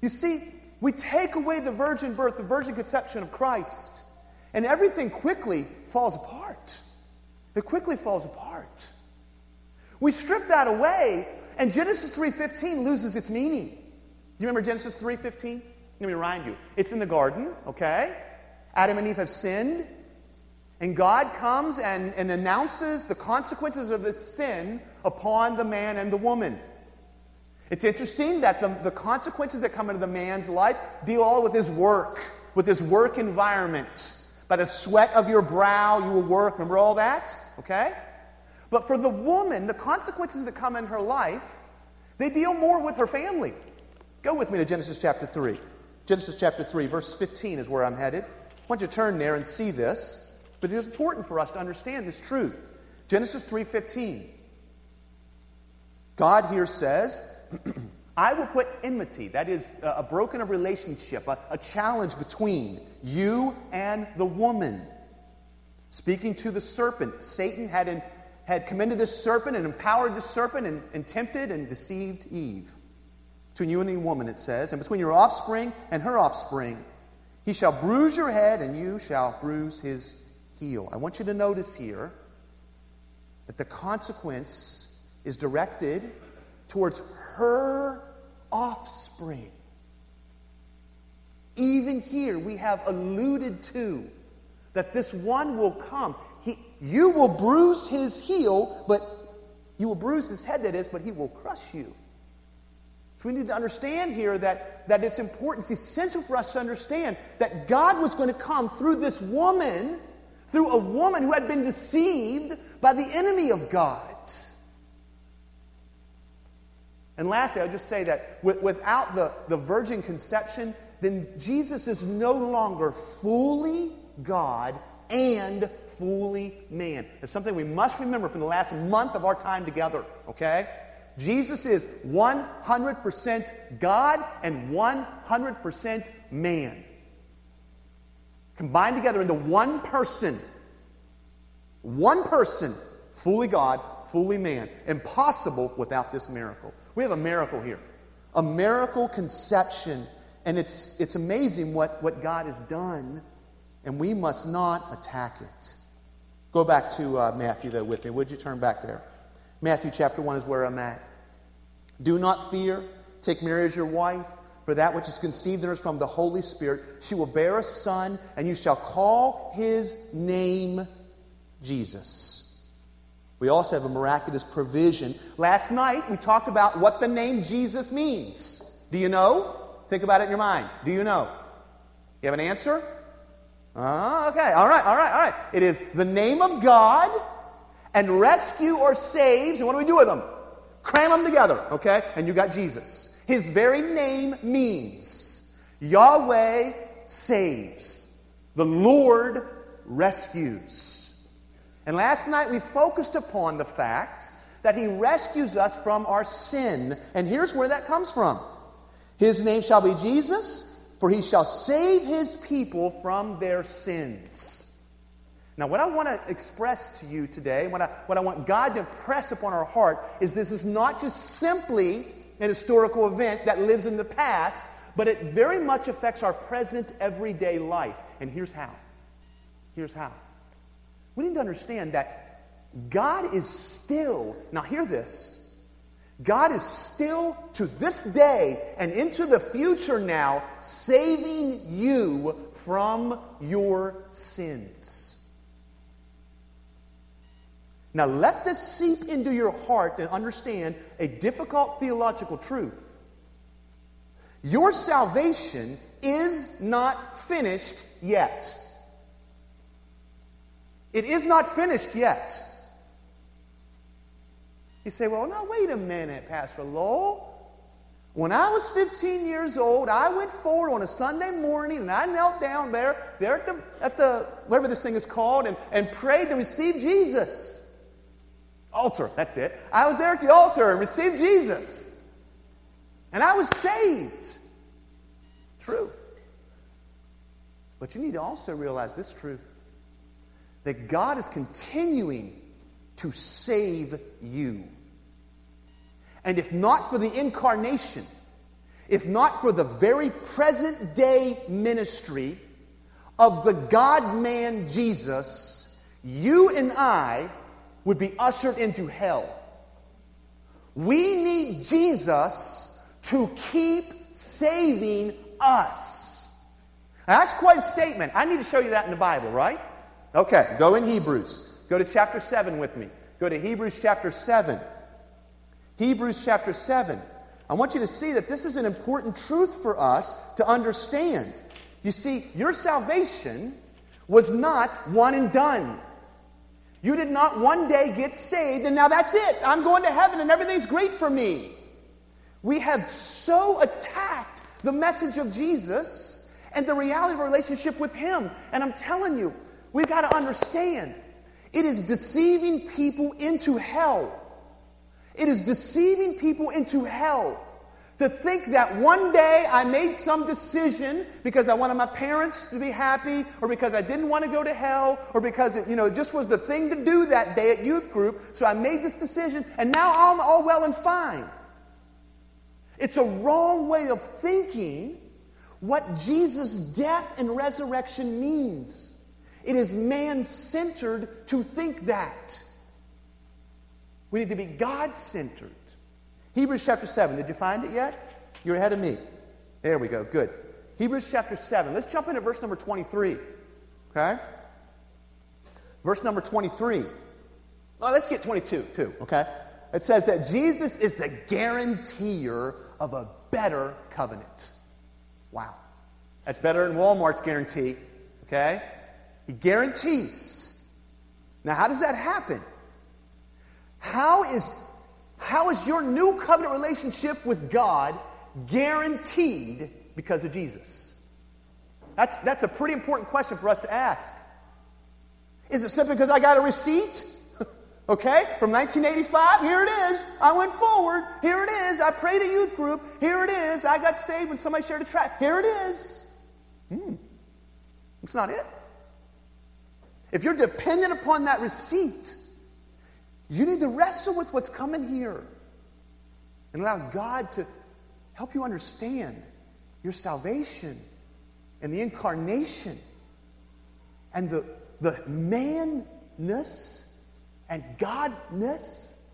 You 0.00 0.08
see, 0.08 0.42
we 0.80 0.92
take 0.92 1.34
away 1.34 1.60
the 1.60 1.72
virgin 1.72 2.14
birth, 2.14 2.36
the 2.36 2.42
virgin 2.42 2.74
conception 2.74 3.22
of 3.22 3.30
Christ, 3.30 4.04
and 4.54 4.64
everything 4.64 5.10
quickly 5.10 5.66
falls 5.88 6.14
apart. 6.14 6.78
It 7.54 7.64
quickly 7.64 7.96
falls 7.96 8.24
apart. 8.24 8.86
We 10.00 10.12
strip 10.12 10.48
that 10.48 10.68
away, 10.68 11.26
and 11.58 11.72
Genesis 11.72 12.10
3:15 12.14 12.84
loses 12.84 13.16
its 13.16 13.30
meaning. 13.30 13.68
You 14.38 14.46
remember 14.46 14.60
Genesis 14.60 14.94
3:15? 14.94 15.62
Let 15.98 16.06
me 16.06 16.12
remind 16.12 16.44
you. 16.44 16.56
It's 16.76 16.92
in 16.92 16.98
the 16.98 17.06
garden, 17.06 17.54
okay? 17.66 18.14
Adam 18.76 18.98
and 18.98 19.08
Eve 19.08 19.16
have 19.16 19.30
sinned, 19.30 19.86
and 20.80 20.94
God 20.94 21.34
comes 21.36 21.78
and, 21.78 22.12
and 22.14 22.30
announces 22.30 23.06
the 23.06 23.14
consequences 23.14 23.88
of 23.90 24.02
this 24.02 24.36
sin 24.36 24.80
upon 25.04 25.56
the 25.56 25.64
man 25.64 25.96
and 25.96 26.12
the 26.12 26.16
woman. 26.18 26.58
It's 27.70 27.84
interesting 27.84 28.42
that 28.42 28.60
the, 28.60 28.68
the 28.84 28.90
consequences 28.90 29.60
that 29.60 29.72
come 29.72 29.88
into 29.88 30.00
the 30.00 30.06
man's 30.06 30.48
life 30.48 30.76
deal 31.06 31.22
all 31.22 31.42
with 31.42 31.54
his 31.54 31.70
work, 31.70 32.20
with 32.54 32.66
his 32.66 32.82
work 32.82 33.18
environment. 33.18 34.12
By 34.46 34.56
the 34.56 34.66
sweat 34.66 35.12
of 35.14 35.28
your 35.28 35.42
brow, 35.42 35.98
you 35.98 36.12
will 36.12 36.22
work. 36.22 36.54
Remember 36.54 36.78
all 36.78 36.94
that? 36.94 37.36
Okay? 37.58 37.92
But 38.70 38.86
for 38.86 38.98
the 38.98 39.08
woman, 39.08 39.66
the 39.66 39.74
consequences 39.74 40.44
that 40.44 40.54
come 40.54 40.76
in 40.76 40.86
her 40.86 41.00
life, 41.00 41.56
they 42.18 42.30
deal 42.30 42.54
more 42.54 42.82
with 42.82 42.96
her 42.96 43.06
family. 43.06 43.54
Go 44.22 44.34
with 44.34 44.50
me 44.50 44.58
to 44.58 44.64
Genesis 44.64 44.98
chapter 44.98 45.26
3. 45.26 45.58
Genesis 46.06 46.36
chapter 46.38 46.62
3, 46.62 46.86
verse 46.86 47.14
15 47.14 47.58
is 47.58 47.68
where 47.68 47.84
I'm 47.84 47.96
headed. 47.96 48.24
I 48.66 48.68
want 48.68 48.80
you 48.80 48.88
to 48.88 48.92
turn 48.92 49.16
there 49.16 49.36
and 49.36 49.46
see 49.46 49.70
this, 49.70 50.42
but 50.60 50.72
it 50.72 50.76
is 50.76 50.86
important 50.86 51.28
for 51.28 51.38
us 51.38 51.52
to 51.52 51.60
understand 51.60 52.08
this 52.08 52.20
truth. 52.20 52.56
Genesis 53.06 53.48
3:15. 53.48 54.26
God 56.16 56.52
here 56.52 56.66
says, 56.66 57.38
I 58.16 58.32
will 58.32 58.46
put 58.46 58.66
enmity, 58.82 59.28
that 59.28 59.48
is, 59.48 59.78
a 59.82 60.02
broken 60.02 60.40
relationship, 60.48 61.28
a, 61.28 61.38
a 61.50 61.58
challenge 61.58 62.18
between 62.18 62.80
you 63.04 63.54
and 63.70 64.04
the 64.16 64.24
woman. 64.24 64.82
Speaking 65.90 66.34
to 66.36 66.50
the 66.50 66.60
serpent, 66.60 67.22
Satan 67.22 67.68
had, 67.68 67.86
in, 67.86 68.02
had 68.46 68.66
commended 68.66 68.98
this 68.98 69.14
serpent 69.14 69.56
and 69.56 69.64
empowered 69.64 70.16
this 70.16 70.24
serpent 70.24 70.66
and, 70.66 70.82
and 70.92 71.06
tempted 71.06 71.52
and 71.52 71.68
deceived 71.68 72.26
Eve. 72.32 72.72
Between 73.52 73.70
you 73.70 73.80
and 73.80 73.88
the 73.88 73.96
woman, 73.96 74.28
it 74.28 74.38
says, 74.38 74.72
and 74.72 74.82
between 74.82 74.98
your 74.98 75.12
offspring 75.12 75.72
and 75.92 76.02
her 76.02 76.18
offspring, 76.18 76.82
he 77.46 77.52
shall 77.52 77.72
bruise 77.80 78.16
your 78.16 78.30
head 78.30 78.60
and 78.60 78.76
you 78.76 78.98
shall 78.98 79.38
bruise 79.40 79.80
his 79.80 80.28
heel. 80.58 80.88
I 80.92 80.96
want 80.96 81.20
you 81.20 81.24
to 81.26 81.32
notice 81.34 81.74
here 81.74 82.12
that 83.46 83.56
the 83.56 83.64
consequence 83.64 85.08
is 85.24 85.36
directed 85.36 86.02
towards 86.68 87.00
her 87.36 88.02
offspring. 88.50 89.50
Even 91.54 92.00
here, 92.00 92.38
we 92.38 92.56
have 92.56 92.82
alluded 92.86 93.62
to 93.62 94.04
that 94.74 94.92
this 94.92 95.14
one 95.14 95.56
will 95.56 95.70
come. 95.70 96.16
He, 96.42 96.58
you 96.82 97.10
will 97.10 97.28
bruise 97.28 97.86
his 97.86 98.20
heel, 98.20 98.84
but 98.88 99.00
you 99.78 99.86
will 99.86 99.94
bruise 99.94 100.28
his 100.28 100.44
head, 100.44 100.64
that 100.64 100.74
is, 100.74 100.88
but 100.88 101.00
he 101.00 101.12
will 101.12 101.28
crush 101.28 101.72
you. 101.72 101.94
So 103.18 103.28
we 103.28 103.34
need 103.34 103.48
to 103.48 103.54
understand 103.54 104.14
here 104.14 104.36
that, 104.38 104.86
that 104.88 105.02
it's 105.02 105.18
important, 105.18 105.64
it's 105.70 105.80
essential 105.80 106.22
for 106.22 106.36
us 106.36 106.52
to 106.52 106.60
understand 106.60 107.16
that 107.38 107.66
God 107.66 108.00
was 108.00 108.14
going 108.14 108.28
to 108.28 108.34
come 108.34 108.68
through 108.70 108.96
this 108.96 109.20
woman, 109.20 109.98
through 110.52 110.70
a 110.70 110.76
woman 110.76 111.22
who 111.22 111.32
had 111.32 111.48
been 111.48 111.62
deceived 111.62 112.58
by 112.80 112.92
the 112.92 113.06
enemy 113.14 113.50
of 113.50 113.70
God. 113.70 114.16
And 117.18 117.28
lastly, 117.28 117.62
I'll 117.62 117.68
just 117.68 117.88
say 117.88 118.04
that 118.04 118.38
without 118.42 119.14
the, 119.14 119.32
the 119.48 119.56
virgin 119.56 120.02
conception, 120.02 120.74
then 121.00 121.26
Jesus 121.38 121.86
is 121.88 122.02
no 122.02 122.32
longer 122.32 122.92
fully 122.92 123.90
God 124.22 124.74
and 125.08 125.70
fully 125.98 126.58
man. 126.70 127.06
It's 127.22 127.32
something 127.32 127.54
we 127.54 127.64
must 127.64 127.98
remember 128.00 128.28
from 128.28 128.40
the 128.40 128.46
last 128.46 128.74
month 128.74 129.14
of 129.14 129.24
our 129.24 129.34
time 129.34 129.64
together, 129.64 130.04
okay? 130.28 130.66
Jesus 131.18 131.64
is 131.64 131.84
100% 132.06 133.80
God 133.80 134.24
and 134.42 134.70
100% 134.70 136.10
man. 136.30 136.84
Combined 138.56 138.96
together 138.96 139.22
into 139.22 139.34
one 139.34 139.80
person. 139.80 140.38
One 141.82 142.24
person, 142.24 142.74
fully 143.14 143.48
God, 143.48 143.80
fully 144.10 144.38
man. 144.38 144.68
Impossible 144.86 145.72
without 145.76 146.12
this 146.12 146.28
miracle. 146.28 146.74
We 146.94 147.02
have 147.02 147.12
a 147.12 147.16
miracle 147.16 147.62
here. 147.62 147.78
A 148.34 148.42
miracle 148.42 149.08
conception. 149.08 150.06
And 150.44 150.58
it's, 150.58 151.00
it's 151.00 151.14
amazing 151.14 151.74
what, 151.74 152.02
what 152.02 152.22
God 152.22 152.46
has 152.46 152.60
done, 152.60 153.20
and 153.84 153.98
we 153.98 154.14
must 154.14 154.46
not 154.46 154.84
attack 154.92 155.36
it. 155.40 155.74
Go 156.52 156.64
back 156.64 156.92
to 156.92 157.18
uh, 157.18 157.34
Matthew, 157.36 157.70
though, 157.70 157.84
with 157.84 158.04
me. 158.04 158.10
Would 158.10 158.30
you 158.30 158.36
turn 158.36 158.58
back 158.58 158.82
there? 158.82 159.02
Matthew 159.60 159.90
chapter 159.94 160.20
1 160.22 160.36
is 160.36 160.44
where 160.44 160.64
I'm 160.64 160.78
at. 160.78 161.00
Do 162.02 162.18
not 162.18 162.50
fear. 162.50 162.84
Take 163.22 163.42
Mary 163.42 163.64
as 163.64 163.74
your 163.74 163.86
wife, 163.86 164.26
for 164.64 164.74
that 164.74 164.94
which 164.94 165.08
is 165.08 165.18
conceived 165.18 165.62
in 165.62 165.68
her 165.68 165.72
is 165.72 165.80
from 165.80 165.98
the 165.98 166.06
Holy 166.06 166.42
Spirit. 166.42 166.82
She 167.00 167.14
will 167.14 167.26
bear 167.26 167.58
a 167.58 167.64
son, 167.64 168.18
and 168.36 168.46
you 168.46 168.54
shall 168.54 168.76
call 168.76 169.52
his 169.54 169.96
name 170.12 170.86
Jesus. 171.62 172.70
We 173.38 173.48
also 173.48 173.76
have 173.76 173.84
a 173.84 173.92
miraculous 173.92 174.44
provision. 174.44 175.14
Last 175.36 175.70
night, 175.70 176.08
we 176.10 176.16
talked 176.16 176.48
about 176.48 176.78
what 176.80 177.00
the 177.00 177.08
name 177.08 177.42
Jesus 177.42 177.90
means. 177.90 178.86
Do 178.90 178.98
you 178.98 179.08
know? 179.08 179.56
Think 179.88 180.02
about 180.02 180.20
it 180.20 180.24
in 180.24 180.30
your 180.30 180.38
mind. 180.38 180.68
Do 180.84 180.92
you 180.92 181.04
know? 181.04 181.28
You 182.22 182.26
have 182.26 182.34
an 182.34 182.40
answer? 182.40 182.82
Uh, 183.74 184.30
okay, 184.32 184.52
all 184.52 184.68
right, 184.68 184.84
all 184.84 184.96
right, 184.96 185.12
all 185.12 185.20
right. 185.20 185.34
It 185.52 185.62
is 185.62 185.92
the 185.92 186.04
name 186.04 186.40
of 186.40 186.62
God 186.62 187.10
and 187.96 188.20
rescue 188.20 188.76
or 188.76 188.94
saves. 188.94 189.58
And 189.58 189.66
what 189.66 189.72
do 189.72 189.78
we 189.78 189.84
do 189.86 189.96
with 189.96 190.06
them? 190.06 190.22
Cram 190.82 191.10
them 191.10 191.24
together, 191.24 191.58
okay? 191.72 192.02
And 192.14 192.28
you 192.28 192.34
got 192.34 192.52
Jesus. 192.52 193.24
His 193.26 193.48
very 193.48 193.80
name 193.80 194.36
means 194.42 195.58
Yahweh 195.80 196.72
saves, 197.08 198.22
the 198.54 198.66
Lord 198.66 199.48
rescues. 199.86 201.26
And 201.86 201.96
last 201.96 202.28
night 202.28 202.50
we 202.50 202.60
focused 202.60 203.14
upon 203.14 203.56
the 203.56 203.64
fact 203.64 204.30
that 204.62 204.76
he 204.76 204.86
rescues 204.86 205.56
us 205.56 205.82
from 205.82 206.04
our 206.06 206.24
sin. 206.24 206.98
And 207.14 207.26
here's 207.26 207.54
where 207.54 207.68
that 207.68 207.86
comes 207.86 208.12
from 208.12 208.38
His 209.16 209.40
name 209.42 209.62
shall 209.62 209.80
be 209.80 209.94
Jesus, 210.02 210.94
for 211.00 211.08
he 211.08 211.22
shall 211.22 211.44
save 211.44 212.04
his 212.04 212.36
people 212.36 212.90
from 213.02 213.40
their 213.40 213.64
sins. 213.64 214.65
Now, 215.58 215.66
what 215.66 215.80
I 215.80 215.86
want 215.86 216.08
to 216.08 216.20
express 216.30 217.00
to 217.00 217.06
you 217.06 217.26
today, 217.26 217.66
what 217.66 217.80
I, 217.80 217.86
what 218.06 218.18
I 218.18 218.20
want 218.20 218.46
God 218.46 218.74
to 218.74 218.80
impress 218.80 219.32
upon 219.32 219.54
our 219.54 219.64
heart, 219.64 219.98
is 220.20 220.34
this 220.34 220.50
is 220.50 220.64
not 220.64 221.00
just 221.00 221.18
simply 221.38 222.06
an 222.40 222.48
historical 222.48 223.06
event 223.06 223.46
that 223.46 223.60
lives 223.60 223.86
in 223.86 223.96
the 223.96 224.04
past, 224.04 224.66
but 224.96 225.08
it 225.08 225.32
very 225.32 225.58
much 225.58 225.88
affects 225.88 226.22
our 226.22 226.34
present 226.34 226.92
everyday 227.00 227.58
life. 227.58 227.96
And 228.20 228.30
here's 228.30 228.52
how. 228.52 228.70
Here's 229.74 229.94
how. 229.94 230.12
We 231.14 231.24
need 231.24 231.34
to 231.34 231.40
understand 231.40 231.92
that 231.92 232.42
God 232.90 233.32
is 233.34 233.48
still, 233.48 234.36
now 234.52 234.60
hear 234.60 234.84
this, 234.84 235.42
God 236.22 236.52
is 236.52 236.62
still 236.62 237.36
to 237.54 237.66
this 237.66 238.04
day 238.04 238.74
and 238.78 238.92
into 238.92 239.26
the 239.26 239.40
future 239.40 239.98
now 239.98 240.42
saving 240.60 241.60
you 241.66 242.34
from 242.52 243.18
your 243.40 243.94
sins. 244.10 245.15
Now, 247.96 248.04
let 248.04 248.44
this 248.44 248.58
seep 248.60 249.08
into 249.08 249.32
your 249.32 249.52
heart 249.52 249.94
and 249.98 250.06
understand 250.10 250.74
a 250.98 251.08
difficult 251.08 251.80
theological 251.80 252.36
truth. 252.36 252.74
Your 254.42 254.70
salvation 254.70 255.78
is 256.02 256.60
not 256.60 257.18
finished 257.18 257.78
yet. 258.02 258.54
It 260.92 261.06
is 261.06 261.24
not 261.24 261.46
finished 261.46 261.94
yet. 261.94 262.38
You 264.84 264.90
say, 264.90 265.08
well, 265.08 265.26
no, 265.26 265.48
wait 265.48 265.70
a 265.70 265.76
minute, 265.78 266.28
Pastor 266.28 266.64
Lowell. 266.64 267.32
When 268.12 268.30
I 268.30 268.50
was 268.50 268.68
15 268.74 269.26
years 269.26 269.56
old, 269.56 269.88
I 269.88 270.14
went 270.14 270.30
forward 270.30 270.70
on 270.70 270.82
a 270.82 270.86
Sunday 270.86 271.30
morning 271.30 271.78
and 271.78 271.90
I 271.90 272.04
knelt 272.04 272.42
down 272.42 272.72
there, 272.72 273.14
there 273.20 273.36
at 273.36 273.46
the, 273.46 273.62
at 273.80 273.96
the 273.96 274.26
whatever 274.48 274.68
this 274.68 274.82
thing 274.82 274.96
is 274.96 275.06
called, 275.06 275.46
and, 275.46 275.56
and 275.72 275.90
prayed 275.92 276.28
to 276.28 276.34
receive 276.34 276.74
Jesus. 276.74 277.62
Altar, 278.76 279.10
that's 279.16 279.36
it. 279.38 279.58
I 279.72 279.86
was 279.86 279.96
there 279.96 280.12
at 280.12 280.20
the 280.20 280.32
altar 280.32 280.70
and 280.70 280.78
received 280.78 281.18
Jesus. 281.18 282.04
And 283.12 283.22
I 283.22 283.34
was 283.34 283.48
saved. 283.56 284.28
True. 285.60 285.90
But 287.80 287.94
you 287.94 288.02
need 288.02 288.12
to 288.12 288.20
also 288.20 288.54
realize 288.54 288.94
this 288.94 289.14
truth 289.14 289.40
that 290.64 290.88
God 290.88 291.16
is 291.16 291.26
continuing 291.28 292.38
to 292.96 293.12
save 293.12 293.98
you. 294.22 294.64
And 296.24 296.38
if 296.38 296.52
not 296.52 296.90
for 296.90 296.98
the 296.98 297.18
incarnation, 297.18 298.04
if 298.88 299.06
not 299.06 299.40
for 299.40 299.52
the 299.52 299.64
very 299.64 300.10
present 300.10 300.94
day 300.94 301.38
ministry 301.48 302.36
of 303.18 303.44
the 303.44 303.52
God 303.52 304.20
man 304.20 304.68
Jesus, 304.68 305.82
you 306.04 306.54
and 306.54 306.72
I 306.72 307.30
would 307.86 307.98
be 307.98 308.12
ushered 308.18 308.58
into 308.58 308.88
hell. 308.88 309.26
We 310.74 311.14
need 311.22 311.64
Jesus 311.64 312.98
to 313.04 313.30
keep 313.36 313.84
saving 314.12 315.14
us. 315.40 316.36
Now, 317.06 317.20
that's 317.20 317.32
quite 317.34 317.58
a 317.58 317.62
statement. 317.62 318.12
I 318.14 318.24
need 318.24 318.38
to 318.38 318.44
show 318.44 318.58
you 318.58 318.70
that 318.70 318.84
in 318.84 318.90
the 318.90 318.96
Bible, 318.96 319.30
right? 319.30 319.60
Okay, 320.16 320.56
go 320.58 320.74
in 320.74 320.82
Hebrews. 320.82 321.60
Go 321.70 321.78
to 321.78 321.84
chapter 321.84 322.18
7 322.18 322.58
with 322.58 322.76
me. 322.76 322.88
Go 323.20 323.28
to 323.28 323.38
Hebrews 323.38 323.78
chapter 323.80 324.10
7. 324.10 324.58
Hebrews 325.78 326.24
chapter 326.24 326.52
7. 326.52 326.98
I 327.48 327.54
want 327.54 327.74
you 327.74 327.80
to 327.80 327.86
see 327.86 328.12
that 328.14 328.26
this 328.26 328.44
is 328.44 328.56
an 328.56 328.66
important 328.66 329.16
truth 329.16 329.62
for 329.62 329.78
us 329.78 330.34
to 330.34 330.46
understand. 330.46 331.32
You 331.84 331.92
see, 331.92 332.24
your 332.34 332.52
salvation 332.52 333.54
was 334.08 334.32
not 334.32 334.70
one 334.90 335.14
and 335.14 335.30
done. 335.32 335.78
You 336.82 336.96
did 336.96 337.08
not 337.08 337.40
one 337.40 337.68
day 337.68 337.92
get 337.96 338.14
saved 338.14 338.66
and 338.66 338.74
now 338.76 338.88
that's 338.88 339.14
it. 339.14 339.36
I'm 339.44 339.62
going 339.64 339.82
to 339.82 339.90
heaven 339.90 340.20
and 340.20 340.30
everything's 340.30 340.66
great 340.66 340.92
for 340.92 341.10
me. 341.10 341.52
We 342.42 342.60
have 342.60 342.88
so 342.88 343.60
attacked 343.62 344.42
the 344.62 344.72
message 344.72 345.18
of 345.18 345.32
Jesus 345.32 346.34
and 346.52 346.66
the 346.66 346.74
reality 346.74 347.14
of 347.14 347.20
a 347.20 347.24
relationship 347.24 347.78
with 347.80 347.94
Him. 347.94 348.30
And 348.52 348.62
I'm 348.62 348.72
telling 348.72 349.18
you, 349.18 349.32
we've 349.72 349.88
got 349.88 350.02
to 350.02 350.16
understand 350.16 350.94
it 351.52 351.64
is 351.64 351.82
deceiving 351.82 352.68
people 352.68 353.12
into 353.18 353.56
hell. 353.56 354.22
It 355.14 355.28
is 355.28 355.42
deceiving 355.42 356.14
people 356.14 356.50
into 356.50 356.84
hell 356.84 357.45
to 357.98 358.08
think 358.08 358.46
that 358.46 358.76
one 358.76 359.12
day 359.12 359.46
I 359.50 359.64
made 359.64 359.94
some 359.94 360.26
decision 360.26 361.06
because 361.24 361.48
I 361.48 361.54
wanted 361.54 361.74
my 361.74 361.86
parents 361.86 362.50
to 362.50 362.60
be 362.60 362.70
happy, 362.70 363.24
or 363.40 363.48
because 363.48 363.74
I 363.74 363.80
didn't 363.80 364.08
want 364.08 364.24
to 364.24 364.30
go 364.30 364.44
to 364.44 364.52
hell, 364.52 364.98
or 365.14 365.20
because 365.20 365.56
it, 365.56 365.66
you 365.66 365.76
know, 365.76 365.88
just 365.88 366.12
was 366.12 366.28
the 366.28 366.36
thing 366.36 366.68
to 366.68 366.84
do 366.84 367.06
that 367.06 367.36
day 367.36 367.52
at 367.52 367.64
youth 367.64 367.90
group. 367.92 368.20
So 368.34 368.44
I 368.44 368.52
made 368.52 368.82
this 368.82 368.94
decision, 368.94 369.44
and 369.58 369.72
now 369.72 369.92
I'm 369.94 370.20
all 370.20 370.44
well 370.44 370.64
and 370.64 370.74
fine. 370.74 371.24
It's 372.78 372.98
a 372.98 373.04
wrong 373.04 373.68
way 373.68 373.88
of 373.88 374.02
thinking 374.02 374.98
what 375.60 375.82
Jesus' 376.04 376.54
death 376.54 377.18
and 377.18 377.34
resurrection 377.34 378.20
means. 378.20 378.92
It 379.42 379.56
is 379.56 379.74
man 379.74 380.24
centered 380.24 381.26
to 381.28 381.42
think 381.42 381.86
that. 381.86 382.40
We 384.10 384.20
need 384.20 384.28
to 384.28 384.36
be 384.36 384.44
God 384.44 384.94
centered. 384.94 385.55
Hebrews 386.36 386.62
chapter 386.66 386.86
7. 386.86 387.16
Did 387.16 387.28
you 387.28 387.34
find 387.34 387.64
it 387.64 387.72
yet? 387.72 387.98
You're 388.44 388.56
ahead 388.56 388.74
of 388.74 388.78
me. 388.78 388.98
There 389.62 389.78
we 389.78 389.88
go. 389.88 390.04
Good. 390.04 390.28
Hebrews 390.76 391.08
chapter 391.10 391.34
7. 391.34 391.72
Let's 391.72 391.90
jump 391.90 392.08
into 392.08 392.20
verse 392.20 392.42
number 392.42 392.56
23. 392.56 393.16
Okay? 393.90 394.22
Verse 395.82 396.04
number 396.04 396.20
23. 396.20 396.82
Oh, 397.80 397.90
let's 397.90 398.06
get 398.06 398.22
22 398.22 398.66
too, 398.74 398.92
okay? 399.00 399.24
It 399.72 399.82
says 399.82 400.04
that 400.04 400.28
Jesus 400.30 400.78
is 400.78 400.96
the 400.96 401.08
guarantor 401.26 402.54
of 402.80 402.92
a 402.92 403.08
better 403.30 403.72
covenant. 403.90 404.50
Wow. 405.32 405.54
That's 406.26 406.38
better 406.38 406.68
than 406.68 406.76
Walmart's 406.76 407.22
guarantee, 407.22 407.76
okay? 408.24 408.60
He 409.26 409.32
guarantees. 409.32 410.70
Now, 411.44 411.54
how 411.54 411.66
does 411.66 411.80
that 411.80 411.94
happen? 411.94 412.42
How 413.78 414.24
is, 414.24 414.52
how 415.18 415.50
is 415.50 415.66
your 415.66 415.82
new 415.82 416.20
covenant 416.20 416.52
relationship 416.52 417.24
with 417.24 417.50
God 417.50 417.98
guaranteed 418.48 419.70
because 419.94 420.24
of 420.24 420.32
Jesus? 420.32 421.06
That's, 421.96 422.18
that's 422.18 422.42
a 422.42 422.48
pretty 422.48 422.74
important 422.74 423.08
question 423.08 423.38
for 423.38 423.48
us 423.48 423.60
to 423.62 423.72
ask. 423.72 424.14
Is 425.50 425.64
it 425.64 425.70
simply 425.70 425.94
because 425.94 426.10
I 426.10 426.20
got 426.20 426.36
a 426.36 426.40
receipt? 426.40 427.04
okay, 427.88 428.24
from 428.38 428.50
1985, 428.50 429.40
here 429.40 429.62
it 429.62 429.70
is. 429.70 430.04
I 430.20 430.32
went 430.32 430.52
forward. 430.52 431.04
Here 431.22 431.42
it 431.42 431.50
is. 431.50 431.80
I 431.80 431.90
prayed 431.90 432.20
a 432.20 432.26
youth 432.26 432.54
group. 432.56 432.82
Here 433.00 433.24
it 433.24 433.30
is. 433.30 433.64
I 433.64 433.78
got 433.78 433.98
saved 433.98 434.28
when 434.28 434.38
somebody 434.38 434.64
shared 434.64 434.82
a 434.82 434.84
track. 434.84 435.18
Here 435.18 435.40
it 435.40 435.46
is. 435.46 436.20
Hmm. 436.68 436.94
It's 438.02 438.14
not 438.14 438.28
it. 438.28 438.44
If 440.12 440.22
you're 440.22 440.34
dependent 440.34 440.92
upon 440.92 441.24
that 441.24 441.40
receipt, 441.40 442.16
you 443.28 443.46
need 443.46 443.60
to 443.60 443.68
wrestle 443.68 444.16
with 444.16 444.32
what's 444.32 444.48
coming 444.48 444.88
here 444.88 445.22
and 446.52 446.62
allow 446.62 446.90
God 446.90 447.30
to 447.32 447.46
help 448.14 448.34
you 448.34 448.44
understand 448.44 449.20
your 449.82 449.92
salvation 449.92 450.76
and 451.62 451.72
the 451.72 451.80
incarnation 451.80 452.76
and 454.14 454.30
the, 454.30 454.44
the 454.80 454.96
manness 455.08 457.02
and 457.48 457.62
godness 457.78 459.04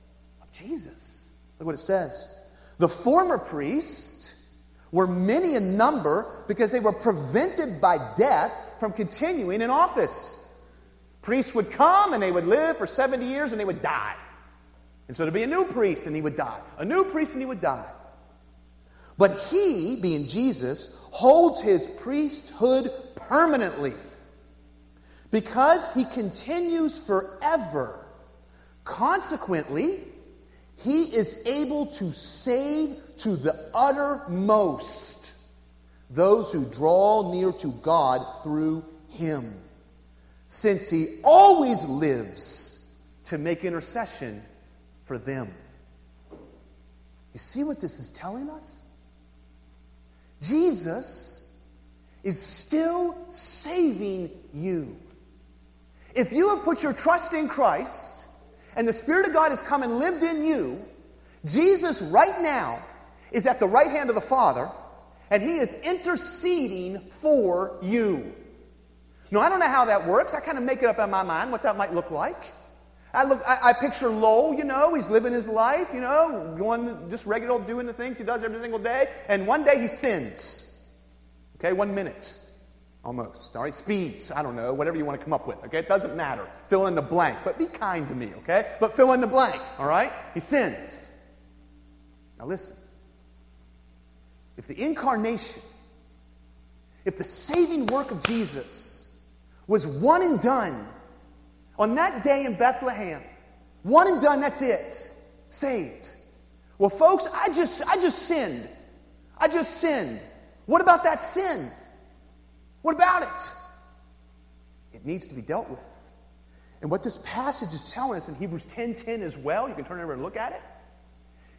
of 0.42 0.52
Jesus. 0.52 1.34
Look 1.58 1.66
what 1.66 1.74
it 1.74 1.78
says. 1.78 2.38
The 2.78 2.88
former 2.88 3.38
priests 3.38 4.50
were 4.90 5.06
many 5.06 5.54
in 5.54 5.76
number 5.76 6.44
because 6.48 6.70
they 6.70 6.80
were 6.80 6.92
prevented 6.92 7.80
by 7.80 8.14
death 8.16 8.52
from 8.78 8.92
continuing 8.92 9.62
in 9.62 9.70
office. 9.70 10.41
Priests 11.22 11.54
would 11.54 11.70
come 11.70 12.12
and 12.12 12.22
they 12.22 12.32
would 12.32 12.46
live 12.46 12.76
for 12.76 12.86
70 12.86 13.24
years 13.24 13.52
and 13.52 13.60
they 13.60 13.64
would 13.64 13.80
die. 13.80 14.16
And 15.06 15.16
so 15.16 15.22
there'd 15.22 15.34
be 15.34 15.44
a 15.44 15.46
new 15.46 15.64
priest 15.64 16.06
and 16.06 16.14
he 16.14 16.22
would 16.22 16.36
die. 16.36 16.60
A 16.78 16.84
new 16.84 17.04
priest 17.04 17.32
and 17.32 17.40
he 17.40 17.46
would 17.46 17.60
die. 17.60 17.86
But 19.18 19.38
he, 19.50 19.98
being 20.02 20.26
Jesus, 20.26 20.98
holds 21.10 21.60
his 21.60 21.86
priesthood 21.86 22.90
permanently 23.14 23.92
because 25.30 25.92
he 25.94 26.04
continues 26.04 26.98
forever. 26.98 28.04
Consequently, 28.84 30.00
he 30.78 31.04
is 31.04 31.40
able 31.46 31.86
to 31.86 32.12
save 32.12 32.96
to 33.18 33.36
the 33.36 33.70
uttermost 33.72 35.34
those 36.10 36.50
who 36.50 36.64
draw 36.64 37.32
near 37.32 37.52
to 37.52 37.70
God 37.82 38.42
through 38.42 38.84
him 39.10 39.54
since 40.52 40.90
he 40.90 41.06
always 41.24 41.82
lives 41.86 43.08
to 43.24 43.38
make 43.38 43.64
intercession 43.64 44.42
for 45.06 45.16
them. 45.16 45.50
You 46.30 47.38
see 47.38 47.64
what 47.64 47.80
this 47.80 47.98
is 47.98 48.10
telling 48.10 48.50
us? 48.50 48.86
Jesus 50.42 51.58
is 52.22 52.38
still 52.38 53.16
saving 53.30 54.30
you. 54.52 54.94
If 56.14 56.32
you 56.34 56.54
have 56.54 56.66
put 56.66 56.82
your 56.82 56.92
trust 56.92 57.32
in 57.32 57.48
Christ 57.48 58.26
and 58.76 58.86
the 58.86 58.92
Spirit 58.92 59.26
of 59.26 59.32
God 59.32 59.52
has 59.52 59.62
come 59.62 59.82
and 59.82 59.98
lived 59.98 60.22
in 60.22 60.44
you, 60.44 60.78
Jesus 61.46 62.02
right 62.02 62.42
now 62.42 62.78
is 63.32 63.46
at 63.46 63.58
the 63.58 63.66
right 63.66 63.90
hand 63.90 64.10
of 64.10 64.14
the 64.14 64.20
Father 64.20 64.68
and 65.30 65.42
he 65.42 65.56
is 65.56 65.80
interceding 65.82 66.98
for 66.98 67.78
you. 67.80 68.34
No, 69.32 69.40
I 69.40 69.48
don't 69.48 69.60
know 69.60 69.68
how 69.68 69.86
that 69.86 70.06
works. 70.06 70.34
I 70.34 70.40
kind 70.40 70.58
of 70.58 70.64
make 70.64 70.82
it 70.82 70.84
up 70.84 70.98
in 70.98 71.10
my 71.10 71.22
mind 71.22 71.50
what 71.50 71.62
that 71.62 71.78
might 71.78 71.94
look 71.94 72.10
like. 72.10 72.36
I 73.14 73.24
look, 73.24 73.40
I, 73.48 73.70
I, 73.70 73.72
picture 73.72 74.08
Lowell, 74.08 74.54
you 74.54 74.64
know, 74.64 74.94
he's 74.94 75.08
living 75.08 75.32
his 75.32 75.48
life, 75.48 75.88
you 75.92 76.00
know, 76.00 76.54
going 76.58 77.10
just 77.10 77.26
regular 77.26 77.58
doing 77.60 77.86
the 77.86 77.92
things 77.94 78.18
he 78.18 78.24
does 78.24 78.42
every 78.42 78.60
single 78.60 78.78
day, 78.78 79.06
and 79.28 79.46
one 79.46 79.64
day 79.64 79.80
he 79.80 79.88
sins. 79.88 80.90
Okay, 81.56 81.72
one 81.72 81.94
minute, 81.94 82.34
almost. 83.04 83.54
All 83.56 83.62
right, 83.62 83.74
speeds, 83.74 84.32
I 84.32 84.42
don't 84.42 84.56
know, 84.56 84.72
whatever 84.72 84.96
you 84.96 85.04
want 85.04 85.18
to 85.18 85.24
come 85.24 85.34
up 85.34 85.46
with. 85.46 85.62
Okay, 85.64 85.78
it 85.78 85.88
doesn't 85.88 86.16
matter. 86.16 86.46
Fill 86.68 86.86
in 86.86 86.94
the 86.94 87.02
blank, 87.02 87.38
but 87.44 87.58
be 87.58 87.66
kind 87.66 88.08
to 88.08 88.14
me. 88.14 88.32
Okay, 88.38 88.66
but 88.80 88.94
fill 88.96 89.12
in 89.12 89.20
the 89.20 89.26
blank. 89.26 89.60
All 89.78 89.86
right, 89.86 90.12
he 90.34 90.40
sins. 90.40 91.22
Now 92.38 92.46
listen. 92.46 92.76
If 94.56 94.68
the 94.68 94.82
incarnation, 94.82 95.62
if 97.04 97.16
the 97.18 97.24
saving 97.24 97.86
work 97.86 98.10
of 98.10 98.22
Jesus 98.22 99.01
was 99.66 99.86
one 99.86 100.22
and 100.22 100.40
done, 100.40 100.86
On 101.78 101.94
that 101.94 102.22
day 102.22 102.44
in 102.44 102.54
Bethlehem, 102.54 103.22
one 103.82 104.06
and 104.06 104.22
done, 104.22 104.40
that's 104.40 104.62
it. 104.62 105.10
Saved. 105.50 106.10
Well, 106.78 106.90
folks, 106.90 107.26
I 107.32 107.52
just 107.52 107.82
I 107.86 107.96
just 107.96 108.20
sinned. 108.20 108.68
I 109.38 109.48
just 109.48 109.78
sinned. 109.78 110.20
What 110.66 110.82
about 110.82 111.02
that 111.04 111.22
sin? 111.22 111.70
What 112.82 112.94
about 112.94 113.22
it? 113.22 114.96
It 114.96 115.06
needs 115.06 115.26
to 115.28 115.34
be 115.34 115.42
dealt 115.42 115.68
with. 115.68 115.78
And 116.80 116.90
what 116.90 117.04
this 117.04 117.18
passage 117.24 117.72
is 117.72 117.90
telling 117.92 118.18
us 118.18 118.28
in 118.28 118.34
Hebrews 118.34 118.64
10:10 118.66 118.96
10, 118.96 119.04
10 119.04 119.22
as 119.22 119.38
well, 119.38 119.68
you 119.68 119.74
can 119.74 119.84
turn 119.84 120.00
over 120.00 120.12
and 120.12 120.22
look 120.22 120.36
at 120.36 120.52
it, 120.52 120.60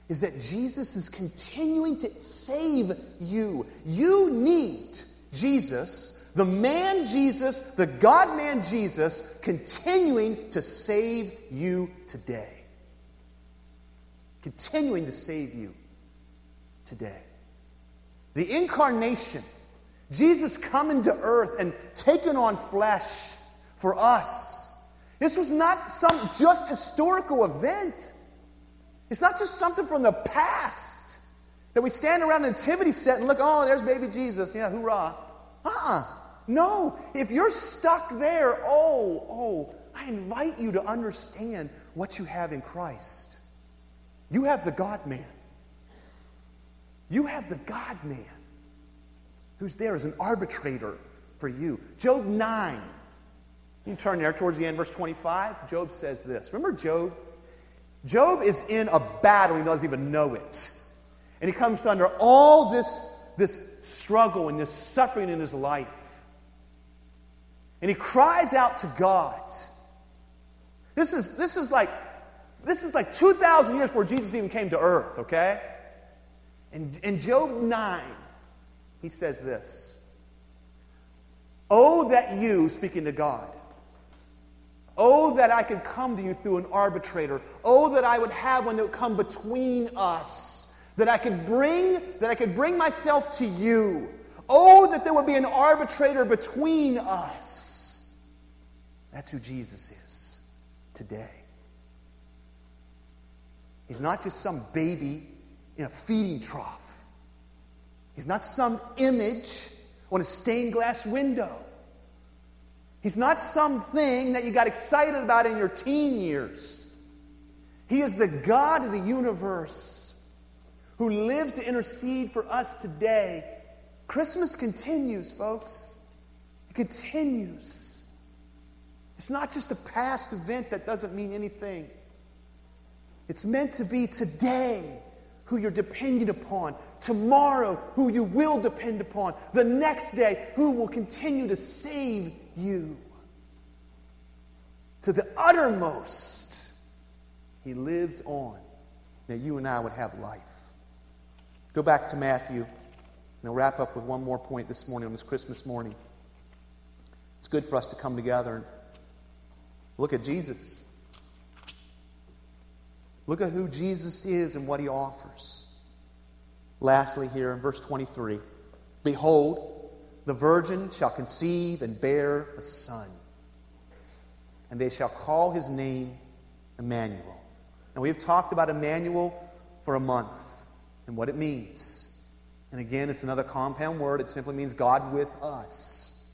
is 0.10 0.22
that 0.22 0.40
Jesus 0.40 0.96
is 0.96 1.10
continuing 1.10 1.98
to 2.00 2.10
save 2.22 2.92
you. 3.22 3.66
You 3.86 4.30
need 4.32 5.00
Jesus, 5.32 6.23
the 6.36 6.46
man 6.46 7.06
Jesus, 7.08 7.60
the 7.72 7.86
God 7.86 8.36
man 8.36 8.64
Jesus, 8.64 9.38
continuing 9.42 10.50
to 10.52 10.62
save 10.62 11.32
you 11.52 11.90
today. 12.08 12.64
Continuing 14.42 15.06
to 15.06 15.12
save 15.12 15.54
you 15.54 15.74
today. 16.86 17.22
The 18.34 18.52
incarnation, 18.52 19.44
Jesus 20.12 20.58
coming 20.58 21.04
to 21.04 21.14
earth 21.22 21.60
and 21.60 21.72
taking 21.94 22.36
on 22.36 22.58
flesh 22.58 23.34
for 23.78 23.96
us. 23.98 24.92
This 25.20 25.38
was 25.38 25.52
not 25.52 25.90
some 25.90 26.30
just 26.40 26.68
historical 26.68 27.46
event. 27.46 28.14
It's 29.10 29.22
not 29.22 29.38
just 29.38 29.60
something 29.60 29.86
from 29.86 30.02
the 30.02 30.12
past 30.12 31.20
that 31.76 31.82
we 31.82 31.90
stand 31.90 32.24
around 32.24 32.44
a 32.46 32.50
nativity 32.50 32.92
set 32.92 33.20
and 33.20 33.28
look, 33.28 33.38
oh, 33.40 33.66
there's 33.66 33.82
baby 33.82 34.08
Jesus. 34.08 34.54
Yeah, 34.56 34.70
hoorah. 34.70 35.16
Uh 35.64 35.70
uh-uh. 35.70 36.06
No. 36.48 36.98
If 37.14 37.32
you're 37.32 37.52
stuck 37.52 38.18
there, 38.20 38.58
oh, 38.64 39.26
oh, 39.30 39.76
I 39.96 40.08
invite 40.08 40.60
you 40.60 40.72
to 40.72 40.84
understand 40.86 41.70
what 41.94 42.18
you 42.20 42.26
have 42.26 42.52
in 42.52 42.62
Christ. 42.62 43.40
You 44.32 44.44
have 44.46 44.66
the 44.66 44.72
God 44.72 45.06
man. 45.06 45.26
You 47.10 47.28
have 47.28 47.50
the 47.50 47.58
God 47.58 48.04
man 48.04 48.26
who's 49.60 49.76
there 49.76 49.96
as 49.96 50.06
an 50.06 50.14
arbitrator 50.20 50.98
for 51.40 51.48
you. 51.48 51.80
Job 52.00 52.26
9. 52.26 52.82
You 53.86 53.96
turn 53.96 54.20
there 54.20 54.34
towards 54.34 54.58
the 54.58 54.66
end, 54.66 54.78
verse 54.78 54.90
25. 54.90 55.70
Job 55.70 55.92
says 55.92 56.22
this. 56.22 56.52
Remember 56.54 56.76
Job? 56.76 57.14
Job 58.06 58.42
is 58.42 58.68
in 58.70 58.88
a 58.90 59.00
battle, 59.22 59.58
he 59.58 59.64
doesn't 59.64 59.88
even 59.88 60.12
know 60.12 60.34
it. 60.34 60.70
And 61.42 61.50
he 61.50 61.56
comes 61.56 61.86
under 61.86 62.08
all 62.20 62.72
this, 62.72 62.88
this 63.38 63.86
struggle 63.86 64.50
and 64.50 64.60
this 64.60 64.70
suffering 64.70 65.30
in 65.30 65.40
his 65.40 65.54
life. 65.54 66.03
And 67.84 67.90
he 67.90 67.96
cries 67.96 68.54
out 68.54 68.78
to 68.78 68.88
God. 68.98 69.52
This 70.96 71.12
is, 71.12 71.36
this 71.36 71.58
is 71.58 71.70
like 71.70 71.90
this 72.64 72.82
is 72.82 72.94
like 72.94 73.14
2,000 73.14 73.76
years 73.76 73.90
before 73.90 74.06
Jesus 74.06 74.34
even 74.34 74.48
came 74.50 74.70
to 74.70 74.80
earth, 74.80 75.20
okay? 75.20 75.60
And 76.72 76.98
in 77.04 77.20
Job 77.20 77.62
9, 77.62 78.02
he 79.02 79.10
says 79.10 79.42
this 79.42 80.16
Oh, 81.70 82.08
that 82.10 82.40
you, 82.42 82.70
speaking 82.70 83.04
to 83.04 83.12
God, 83.12 83.50
Oh, 84.98 85.36
that 85.36 85.52
I 85.52 85.62
could 85.62 85.84
come 85.84 86.16
to 86.16 86.24
you 86.24 86.36
through 86.36 86.60
an 86.60 86.66
arbitrator. 86.72 87.42
Oh, 87.66 87.94
that 87.96 88.06
I 88.06 88.18
would 88.18 88.32
have 88.32 88.66
one 88.66 88.78
that 88.78 88.84
would 88.84 88.94
come 88.94 89.18
between 89.18 89.90
us. 89.98 90.82
That 90.96 91.10
I 91.10 91.18
could 91.18 91.46
bring, 91.46 92.00
that 92.22 92.30
I 92.30 92.36
could 92.36 92.56
bring 92.56 92.78
myself 92.78 93.40
to 93.40 93.46
you. 93.46 94.08
Oh, 94.48 94.90
that 94.92 95.04
there 95.04 95.14
would 95.14 95.26
be 95.26 95.36
an 95.36 95.44
arbitrator 95.44 96.24
between 96.24 96.98
us. 96.98 97.63
That's 99.14 99.30
who 99.30 99.40
Jesus 99.40 99.92
is 99.92 100.48
today. 100.94 101.30
He's 103.88 104.00
not 104.00 104.24
just 104.24 104.42
some 104.42 104.62
baby 104.74 105.24
in 105.78 105.86
a 105.86 105.90
feeding 105.90 106.42
trough. 106.42 106.80
He's 108.16 108.26
not 108.26 108.44
some 108.44 108.80
image 108.98 109.70
on 110.12 110.22
a 110.22 110.24
stained 110.24 110.74
glass 110.74 111.06
window. 111.06 111.56
He's 113.02 113.18
not 113.18 113.40
something 113.40 114.34
that 114.34 114.46
you 114.46 114.52
got 114.52 114.68
excited 114.68 115.16
about 115.16 115.46
in 115.46 115.58
your 115.58 115.68
teen 115.68 116.20
years. 116.20 116.96
He 117.90 118.02
is 118.02 118.16
the 118.16 118.28
God 118.28 118.86
of 118.86 118.92
the 118.92 119.00
universe 119.00 120.28
who 120.98 121.10
lives 121.10 121.56
to 121.56 121.68
intercede 121.68 122.32
for 122.32 122.46
us 122.48 122.82
today. 122.82 123.44
Christmas 124.08 124.56
continues, 124.56 125.32
folks. 125.32 126.06
It 126.70 126.76
continues. 126.76 127.93
It's 129.18 129.30
not 129.30 129.54
just 129.54 129.72
a 129.72 129.76
past 129.76 130.34
event 130.34 130.70
that 130.72 130.86
doesn't 130.86 131.14
mean 131.14 131.32
anything. 131.32 131.88
It's 133.30 133.46
meant 133.46 133.74
to 133.74 133.86
be 133.86 134.08
today 134.08 134.84
who 135.46 135.58
you're 135.58 135.72
dependent 135.72 136.30
upon, 136.30 136.76
tomorrow 137.02 137.76
who 137.96 138.10
you 138.10 138.24
will 138.24 138.62
depend 138.62 139.02
upon, 139.02 139.34
the 139.54 139.64
next 139.64 140.14
day 140.14 140.48
who 140.56 140.72
will 140.72 140.88
continue 140.88 141.48
to 141.48 141.56
save 141.56 142.34
you. 142.58 142.98
To 145.04 145.14
the 145.14 145.28
uttermost, 145.38 146.74
He 147.64 147.74
lives 147.74 148.22
on 148.26 148.58
that 149.28 149.38
you 149.38 149.58
and 149.58 149.68
I 149.68 149.80
would 149.80 149.94
have 149.94 150.18
life. 150.20 150.42
Go 151.74 151.82
back 151.82 152.10
to 152.10 152.16
Matthew, 152.16 152.62
and 152.62 152.66
I'll 153.46 153.54
wrap 153.54 153.80
up 153.80 153.96
with 153.96 154.06
one 154.06 154.24
more 154.24 154.38
point 154.38 154.68
this 154.68 154.88
morning 154.88 155.08
on 155.08 155.12
this 155.12 155.24
Christmas 155.24 155.66
morning. 155.66 155.96
It's 157.40 157.48
good 157.48 157.66
for 157.66 157.76
us 157.76 157.88
to 157.88 157.96
come 157.96 158.16
together 158.16 158.56
and 158.56 158.66
look 159.98 160.14
at 160.14 160.24
Jesus. 160.24 160.84
Look 163.26 163.42
at 163.42 163.52
who 163.52 163.68
Jesus 163.68 164.26
is 164.26 164.56
and 164.56 164.68
what 164.68 164.80
he 164.80 164.88
offers. 164.88 165.72
Lastly, 166.82 167.30
here 167.30 167.52
in 167.54 167.60
verse 167.60 167.80
23 167.80 168.40
Behold, 169.04 169.90
the 170.26 170.34
virgin 170.34 170.90
shall 170.92 171.10
conceive 171.10 171.82
and 171.82 172.00
bear 172.00 172.48
a 172.58 172.62
son, 172.62 173.08
and 174.72 174.80
they 174.80 174.90
shall 174.90 175.10
call 175.10 175.52
his 175.52 175.70
name 175.70 176.12
Emmanuel. 176.80 177.42
And 177.96 178.02
we 178.02 178.08
have 178.08 178.20
talked 178.20 178.54
about 178.54 178.70
Emmanuel 178.70 179.34
for 179.86 179.96
a 179.96 180.00
month 180.00 180.32
and 181.08 181.16
what 181.16 181.30
it 181.30 181.36
means. 181.36 182.24
And 182.72 182.82
again, 182.82 183.10
it's 183.10 183.24
another 183.24 183.44
compound 183.44 184.00
word. 184.00 184.20
It 184.20 184.32
simply 184.32 184.56
means 184.56 184.74
God 184.74 185.14
with 185.14 185.30
us. 185.44 186.32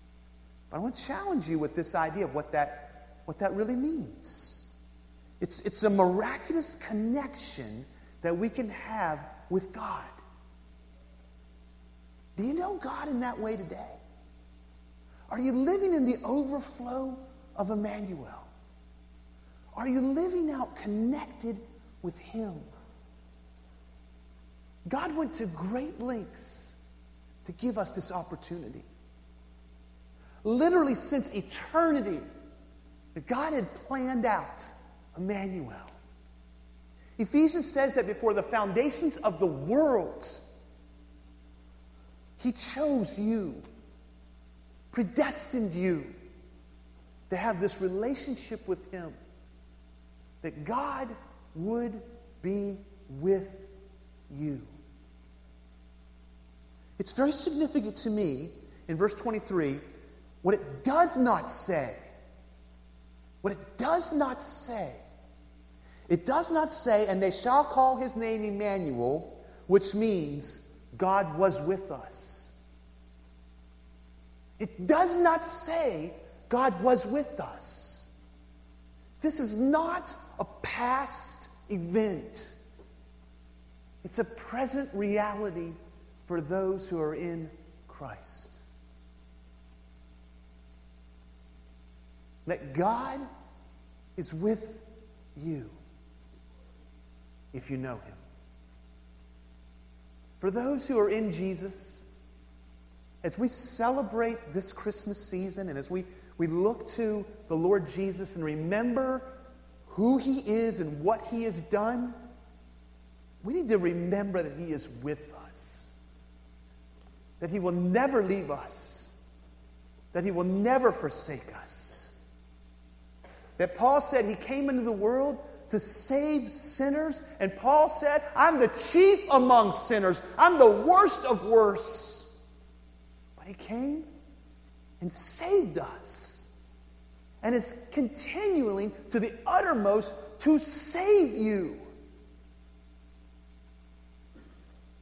But 0.69 0.77
I 0.77 0.79
want 0.79 0.95
to 0.95 1.05
challenge 1.05 1.47
you 1.49 1.59
with 1.59 1.75
this 1.75 1.95
idea 1.95 2.23
of 2.23 2.33
what 2.33 2.51
that, 2.53 2.88
what 3.29 3.37
that 3.37 3.53
really 3.53 3.75
means. 3.75 4.73
It's, 5.39 5.59
it's 5.59 5.83
a 5.83 5.89
miraculous 5.91 6.73
connection 6.73 7.85
that 8.23 8.35
we 8.35 8.49
can 8.49 8.69
have 8.71 9.19
with 9.51 9.71
God. 9.71 10.01
Do 12.37 12.43
you 12.43 12.55
know 12.55 12.77
God 12.77 13.07
in 13.07 13.19
that 13.19 13.37
way 13.37 13.55
today? 13.55 13.93
Are 15.29 15.39
you 15.39 15.51
living 15.51 15.93
in 15.93 16.07
the 16.07 16.17
overflow 16.25 17.15
of 17.55 17.69
Emmanuel? 17.69 18.47
Are 19.77 19.87
you 19.87 20.01
living 20.01 20.49
out 20.49 20.75
connected 20.75 21.55
with 22.01 22.17
Him? 22.17 22.55
God 24.87 25.15
went 25.15 25.35
to 25.35 25.45
great 25.45 25.99
lengths 25.99 26.77
to 27.45 27.51
give 27.51 27.77
us 27.77 27.91
this 27.91 28.11
opportunity. 28.11 28.81
Literally, 30.43 30.95
since 30.95 31.35
eternity, 31.35 32.21
that 33.13 33.27
God 33.27 33.53
had 33.53 33.71
planned 33.87 34.25
out 34.25 34.63
Emmanuel. 35.17 35.73
Ephesians 37.17 37.69
says 37.69 37.93
that 37.95 38.07
before 38.07 38.33
the 38.33 38.43
foundations 38.43 39.17
of 39.17 39.39
the 39.39 39.45
world, 39.45 40.27
he 42.39 42.53
chose 42.53 43.19
you, 43.19 43.61
predestined 44.91 45.73
you 45.73 46.05
to 47.29 47.35
have 47.35 47.59
this 47.59 47.81
relationship 47.81 48.65
with 48.67 48.91
Him, 48.91 49.13
that 50.41 50.63
God 50.63 51.07
would 51.55 52.01
be 52.41 52.77
with 53.19 53.49
you. 54.33 54.61
It's 56.97 57.11
very 57.11 57.31
significant 57.31 57.95
to 57.97 58.09
me 58.09 58.49
in 58.87 58.97
verse 58.97 59.13
23 59.13 59.79
what 60.41 60.55
it 60.55 60.83
does 60.83 61.17
not 61.17 61.49
say. 61.49 61.93
What 63.41 63.53
it 63.53 63.77
does 63.77 64.13
not 64.13 64.43
say. 64.43 64.91
It 66.09 66.25
does 66.25 66.51
not 66.51 66.73
say, 66.73 67.07
and 67.07 67.21
they 67.21 67.31
shall 67.31 67.63
call 67.63 67.97
his 67.97 68.15
name 68.15 68.43
Emmanuel, 68.43 69.37
which 69.67 69.93
means 69.93 70.77
God 70.97 71.37
was 71.37 71.59
with 71.67 71.91
us. 71.91 72.57
It 74.59 74.87
does 74.87 75.15
not 75.15 75.45
say 75.45 76.11
God 76.49 76.81
was 76.83 77.05
with 77.05 77.39
us. 77.39 78.19
This 79.21 79.39
is 79.39 79.57
not 79.57 80.15
a 80.39 80.45
past 80.63 81.49
event, 81.69 82.53
it's 84.03 84.19
a 84.19 84.25
present 84.25 84.89
reality 84.93 85.71
for 86.25 86.41
those 86.41 86.87
who 86.89 86.99
are 86.99 87.15
in 87.15 87.49
Christ. 87.87 88.48
That 92.49 92.73
God 92.73 93.19
is 94.17 94.33
with 94.33 94.81
you 95.37 95.69
if 97.53 97.69
you 97.69 97.77
know 97.77 97.93
him. 97.93 98.15
For 100.39 100.49
those 100.49 100.87
who 100.87 100.97
are 100.97 101.11
in 101.11 101.31
Jesus, 101.31 102.09
as 103.23 103.37
we 103.37 103.49
celebrate 103.49 104.37
this 104.51 104.71
Christmas 104.71 105.23
season 105.23 105.69
and 105.69 105.77
as 105.77 105.91
we, 105.91 106.05
we 106.39 106.47
look 106.47 106.87
to 106.87 107.23
the 107.49 107.55
Lord 107.55 107.87
Jesus 107.87 108.35
and 108.35 108.43
remember 108.43 109.21
who 109.85 110.17
he 110.17 110.39
is 110.39 110.79
and 110.79 111.03
what 111.03 111.21
he 111.29 111.43
has 111.43 111.61
done, 111.61 112.15
we 113.43 113.53
need 113.53 113.69
to 113.69 113.77
remember 113.77 114.41
that 114.41 114.57
he 114.57 114.71
is 114.73 114.87
with 115.03 115.31
us, 115.51 115.93
that 117.41 117.51
he 117.51 117.59
will 117.59 117.73
never 117.73 118.23
leave 118.23 118.49
us, 118.49 119.23
that 120.13 120.23
he 120.23 120.31
will 120.31 120.45
never 120.45 120.91
forsake 120.91 121.55
us. 121.63 121.98
That 123.59 123.77
Paul 123.77 123.99
said 123.99 124.23
he 124.25 124.35
came 124.35 124.69
into 124.69 124.83
the 124.83 124.91
world 124.91 125.37
to 125.69 125.79
save 125.79 126.49
sinners, 126.49 127.21
and 127.41 127.55
Paul 127.55 127.89
said, 127.89 128.23
I'm 128.35 128.57
the 128.57 128.69
chief 128.69 129.29
among 129.31 129.73
sinners, 129.73 130.19
I'm 130.37 130.57
the 130.57 130.71
worst 130.71 131.25
of 131.25 131.45
worse. 131.45 132.39
But 133.37 133.47
he 133.47 133.53
came 133.53 134.05
and 135.01 135.11
saved 135.11 135.77
us 135.77 136.55
and 137.43 137.53
is 137.53 137.89
continuing 137.91 138.93
to 139.11 139.19
the 139.19 139.33
uttermost 139.45 140.15
to 140.41 140.57
save 140.57 141.37
you. 141.37 141.77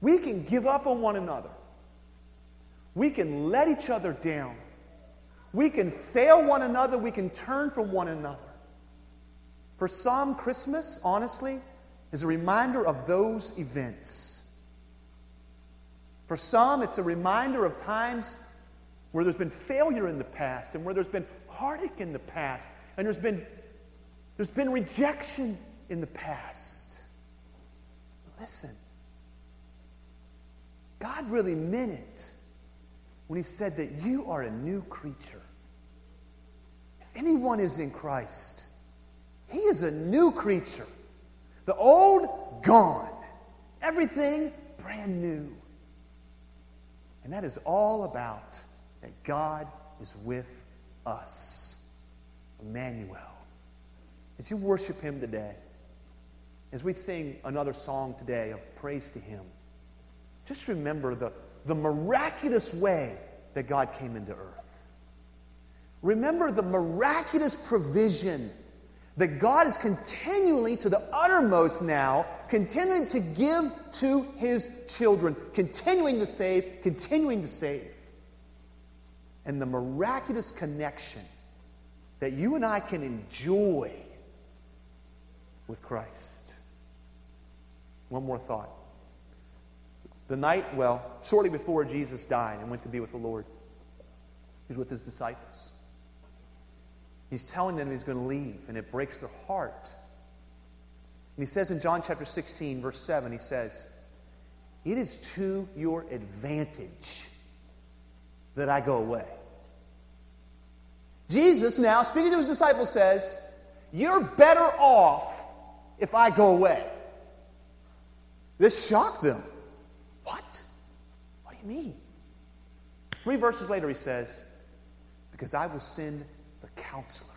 We 0.02 0.18
can 0.18 0.44
give 0.46 0.66
up 0.66 0.88
on 0.88 1.00
one 1.00 1.16
another. 1.16 1.50
We 2.96 3.12
can 3.12 3.52
let 3.52 3.68
each 3.68 3.92
other 3.92 4.14
down. 4.14 4.56
We 5.54 5.70
can 5.70 5.92
fail 5.92 6.48
one 6.48 6.64
another. 6.64 6.98
We 6.98 7.12
can 7.12 7.30
turn 7.32 7.70
from 7.70 7.92
one 7.92 8.08
another. 8.08 8.47
For 9.78 9.88
some, 9.88 10.36
Christmas, 10.36 11.00
honestly, 11.04 11.60
is 12.12 12.24
a 12.24 12.28
reminder 12.28 12.86
of 12.86 13.06
those 13.06 13.58
events. 13.60 14.60
For 16.28 16.36
some, 16.36 16.82
it's 16.82 16.98
a 16.98 17.04
reminder 17.04 17.66
of 17.66 17.78
times 17.80 18.44
where 19.12 19.24
there's 19.24 19.36
been 19.36 19.50
failure 19.50 20.08
in 20.08 20.18
the 20.18 20.24
past 20.24 20.76
and 20.76 20.84
where 20.84 20.94
there's 20.94 21.08
been 21.08 21.26
heartache 21.50 22.00
in 22.00 22.12
the 22.12 22.20
past 22.20 22.70
and 22.98 23.06
there's 23.06 23.18
been, 23.18 23.46
there's 24.36 24.50
been 24.50 24.72
rejection 24.72 25.58
in 25.90 26.02
the 26.02 26.08
past. 26.08 27.02
Listen, 28.40 28.72
God 31.00 31.30
really 31.30 31.56
meant 31.56 31.92
it 31.92 32.32
when 33.28 33.38
He 33.38 33.44
said 33.44 33.76
that 33.78 33.92
you 34.04 34.30
are 34.30 34.44
a 34.44 34.52
new 34.52 34.82
creature. 34.84 35.42
If 37.00 37.08
anyone 37.16 37.60
is 37.60 37.80
in 37.80 37.92
Christ, 37.92 38.67
he 39.50 39.60
is 39.60 39.84
a 39.84 39.92
new 39.92 40.32
creature. 40.32 40.88
The 41.66 41.76
old, 41.76 42.64
gone. 42.64 43.10
Everything 43.82 44.52
brand 44.82 45.22
new. 45.22 45.54
And 47.24 47.34
that 47.34 47.44
is 47.44 47.58
all 47.66 48.06
about 48.06 48.58
that 49.02 49.12
God 49.24 49.68
is 50.02 50.16
with 50.24 50.48
us. 51.06 51.94
Emmanuel. 52.62 53.18
As 54.40 54.50
you 54.50 54.58
worship 54.58 55.02
Him 55.02 55.20
today, 55.20 55.56
as 56.72 56.84
we 56.84 56.94
sing 56.94 57.38
another 57.46 57.74
song 57.74 58.16
today 58.20 58.52
of 58.52 58.60
praise 58.78 59.10
to 59.12 59.20
Him, 59.20 59.42
just 60.48 60.68
remember 60.68 61.16
the, 61.16 61.32
the 61.66 61.76
miraculous 61.76 62.74
way 62.74 63.16
that 63.54 63.68
God 63.68 63.90
came 63.98 64.16
into 64.16 64.34
earth. 64.34 64.66
Remember 66.02 66.52
the 66.52 66.62
miraculous 66.62 67.56
provision 67.56 68.52
that 69.18 69.40
God 69.40 69.66
is 69.66 69.76
continually 69.76 70.78
to 70.78 70.90
the 70.90 71.02
uttermost 71.12 71.82
now, 71.82 72.26
continuing 72.50 73.06
to 73.08 73.20
give 73.20 73.72
to 73.94 74.22
his 74.38 74.70
children, 74.88 75.36
continuing 75.54 76.20
to 76.20 76.26
save, 76.26 76.78
continuing 76.84 77.42
to 77.42 77.48
save. 77.48 77.84
And 79.46 79.62
the 79.62 79.66
miraculous 79.66 80.52
connection 80.52 81.22
that 82.20 82.34
you 82.34 82.56
and 82.56 82.66
I 82.66 82.80
can 82.80 83.02
enjoy 83.02 83.92
with 85.68 85.82
Christ. 85.82 86.54
One 88.10 88.24
more 88.24 88.38
thought. 88.38 88.70
The 90.28 90.38
night, 90.38 90.76
well, 90.76 91.02
shortly 91.24 91.50
before 91.50 91.86
Jesus 91.86 92.26
died 92.26 92.60
and 92.60 92.70
went 92.70 92.84
to 92.84 92.90
be 92.90 93.00
with 93.00 93.12
the 93.12 93.18
Lord, 93.18 93.46
he 94.68 94.74
was 94.74 94.78
with 94.78 94.90
his 94.90 95.02
disciples. 95.02 95.72
He's 97.30 97.50
telling 97.50 97.76
them 97.76 97.92
he's 97.92 98.04
going 98.04 98.18
to 98.18 98.24
leave, 98.24 98.60
and 98.68 98.78
it 98.78 98.92
breaks 98.92 99.18
their 99.18 99.30
heart. 99.48 99.92
And 101.36 101.46
he 101.46 101.46
says 101.46 101.72
in 101.72 101.80
John 101.80 102.02
chapter 102.06 102.26
16, 102.26 102.82
verse 102.82 103.00
7, 103.00 103.32
he 103.32 103.38
says, 103.38 103.88
It 104.86 104.98
is 104.98 105.32
to 105.36 105.68
your 105.76 106.06
advantage 106.10 107.28
that 108.56 108.70
I 108.70 108.82
go 108.82 108.98
away. 108.98 109.26
Jesus, 111.30 111.78
now 111.78 112.04
speaking 112.04 112.32
to 112.32 112.38
his 112.38 112.48
disciples, 112.48 112.92
says, 112.92 113.54
You're 113.92 114.24
better 114.38 114.62
off 114.80 115.44
if 116.00 116.16
I 116.16 116.30
go 116.30 116.56
away. 116.56 116.84
This 118.58 118.88
shocked 118.88 119.22
them. 119.22 119.44
What? 120.24 120.62
What 121.44 121.56
do 121.56 121.58
you 121.62 121.82
mean? 121.82 121.94
Three 123.24 123.36
verses 123.36 123.70
later, 123.70 123.90
he 123.90 123.94
says, 123.94 124.44
Because 125.32 125.54
I 125.54 125.68
will 125.68 125.82
send 125.82 126.24
counselor, 126.78 127.30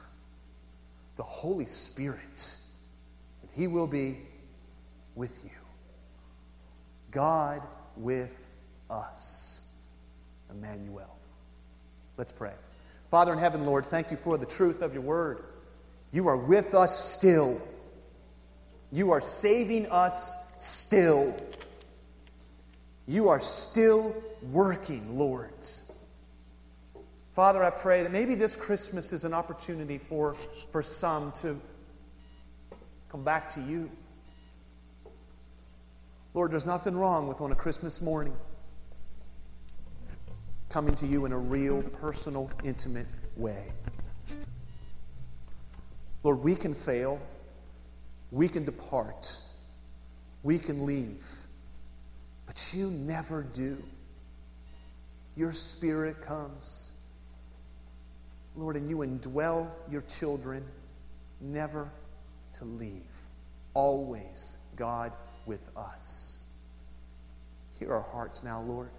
the 1.16 1.22
Holy 1.22 1.66
Spirit, 1.66 2.54
and 3.42 3.50
he 3.54 3.66
will 3.66 3.86
be 3.86 4.18
with 5.14 5.36
you. 5.44 5.50
God 7.10 7.62
with 7.96 8.36
us, 8.88 9.74
Emmanuel. 10.50 11.16
Let's 12.16 12.32
pray. 12.32 12.52
Father 13.10 13.32
in 13.32 13.38
heaven, 13.38 13.66
Lord, 13.66 13.86
thank 13.86 14.10
you 14.10 14.16
for 14.16 14.38
the 14.38 14.46
truth 14.46 14.82
of 14.82 14.92
your 14.92 15.02
word. 15.02 15.38
You 16.12 16.28
are 16.28 16.36
with 16.36 16.74
us 16.74 16.96
still. 16.96 17.60
You 18.92 19.10
are 19.12 19.20
saving 19.20 19.86
us 19.86 20.54
still. 20.60 21.34
You 23.08 23.28
are 23.28 23.40
still 23.40 24.14
working, 24.52 25.18
Lord. 25.18 25.50
Father, 27.40 27.64
I 27.64 27.70
pray 27.70 28.02
that 28.02 28.12
maybe 28.12 28.34
this 28.34 28.54
Christmas 28.54 29.14
is 29.14 29.24
an 29.24 29.32
opportunity 29.32 29.96
for, 29.96 30.36
for 30.72 30.82
some 30.82 31.32
to 31.40 31.58
come 33.08 33.24
back 33.24 33.48
to 33.54 33.62
you. 33.62 33.90
Lord, 36.34 36.52
there's 36.52 36.66
nothing 36.66 36.94
wrong 36.94 37.28
with 37.28 37.40
on 37.40 37.50
a 37.50 37.54
Christmas 37.54 38.02
morning 38.02 38.34
coming 40.68 40.94
to 40.96 41.06
you 41.06 41.24
in 41.24 41.32
a 41.32 41.38
real, 41.38 41.82
personal, 41.82 42.50
intimate 42.62 43.06
way. 43.38 43.72
Lord, 46.22 46.40
we 46.40 46.54
can 46.54 46.74
fail. 46.74 47.18
We 48.30 48.48
can 48.48 48.66
depart. 48.66 49.34
We 50.42 50.58
can 50.58 50.84
leave. 50.84 51.26
But 52.46 52.70
you 52.74 52.90
never 52.90 53.44
do. 53.44 53.82
Your 55.36 55.54
spirit 55.54 56.20
comes 56.20 56.89
Lord, 58.56 58.76
and 58.76 58.90
you 58.90 58.98
indwell 58.98 59.68
your 59.90 60.02
children 60.02 60.64
never 61.40 61.88
to 62.58 62.64
leave. 62.64 63.02
Always, 63.74 64.58
God, 64.76 65.12
with 65.46 65.62
us. 65.76 66.48
Hear 67.78 67.92
our 67.92 68.02
hearts 68.12 68.42
now, 68.42 68.60
Lord. 68.60 68.90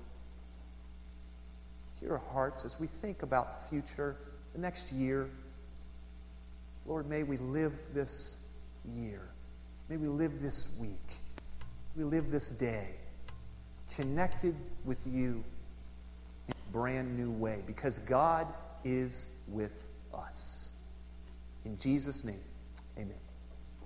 Hear 1.99 2.13
our 2.13 2.21
hearts 2.33 2.65
as 2.65 2.79
we 2.79 2.87
think 2.87 3.21
about 3.21 3.69
the 3.69 3.81
future, 3.81 4.15
the 4.53 4.59
next 4.59 4.91
year. 4.91 5.29
Lord, 6.87 7.07
may 7.07 7.23
we 7.23 7.37
live 7.37 7.73
this 7.93 8.43
year. 8.95 9.21
May 9.89 9.97
we 9.97 10.07
live 10.07 10.41
this 10.41 10.77
week. 10.81 10.89
We 11.95 12.03
live 12.03 12.31
this 12.31 12.51
day 12.51 12.87
connected 13.95 14.55
with 14.85 14.97
you 15.05 15.43
in 16.47 16.53
a 16.53 16.71
brand 16.71 17.17
new 17.17 17.29
way 17.31 17.59
because 17.67 17.99
God 17.99 18.47
is 18.83 19.41
with 19.47 19.83
us. 20.13 20.77
In 21.65 21.77
Jesus' 21.79 22.23
name, 22.23 22.39
amen. 22.97 23.30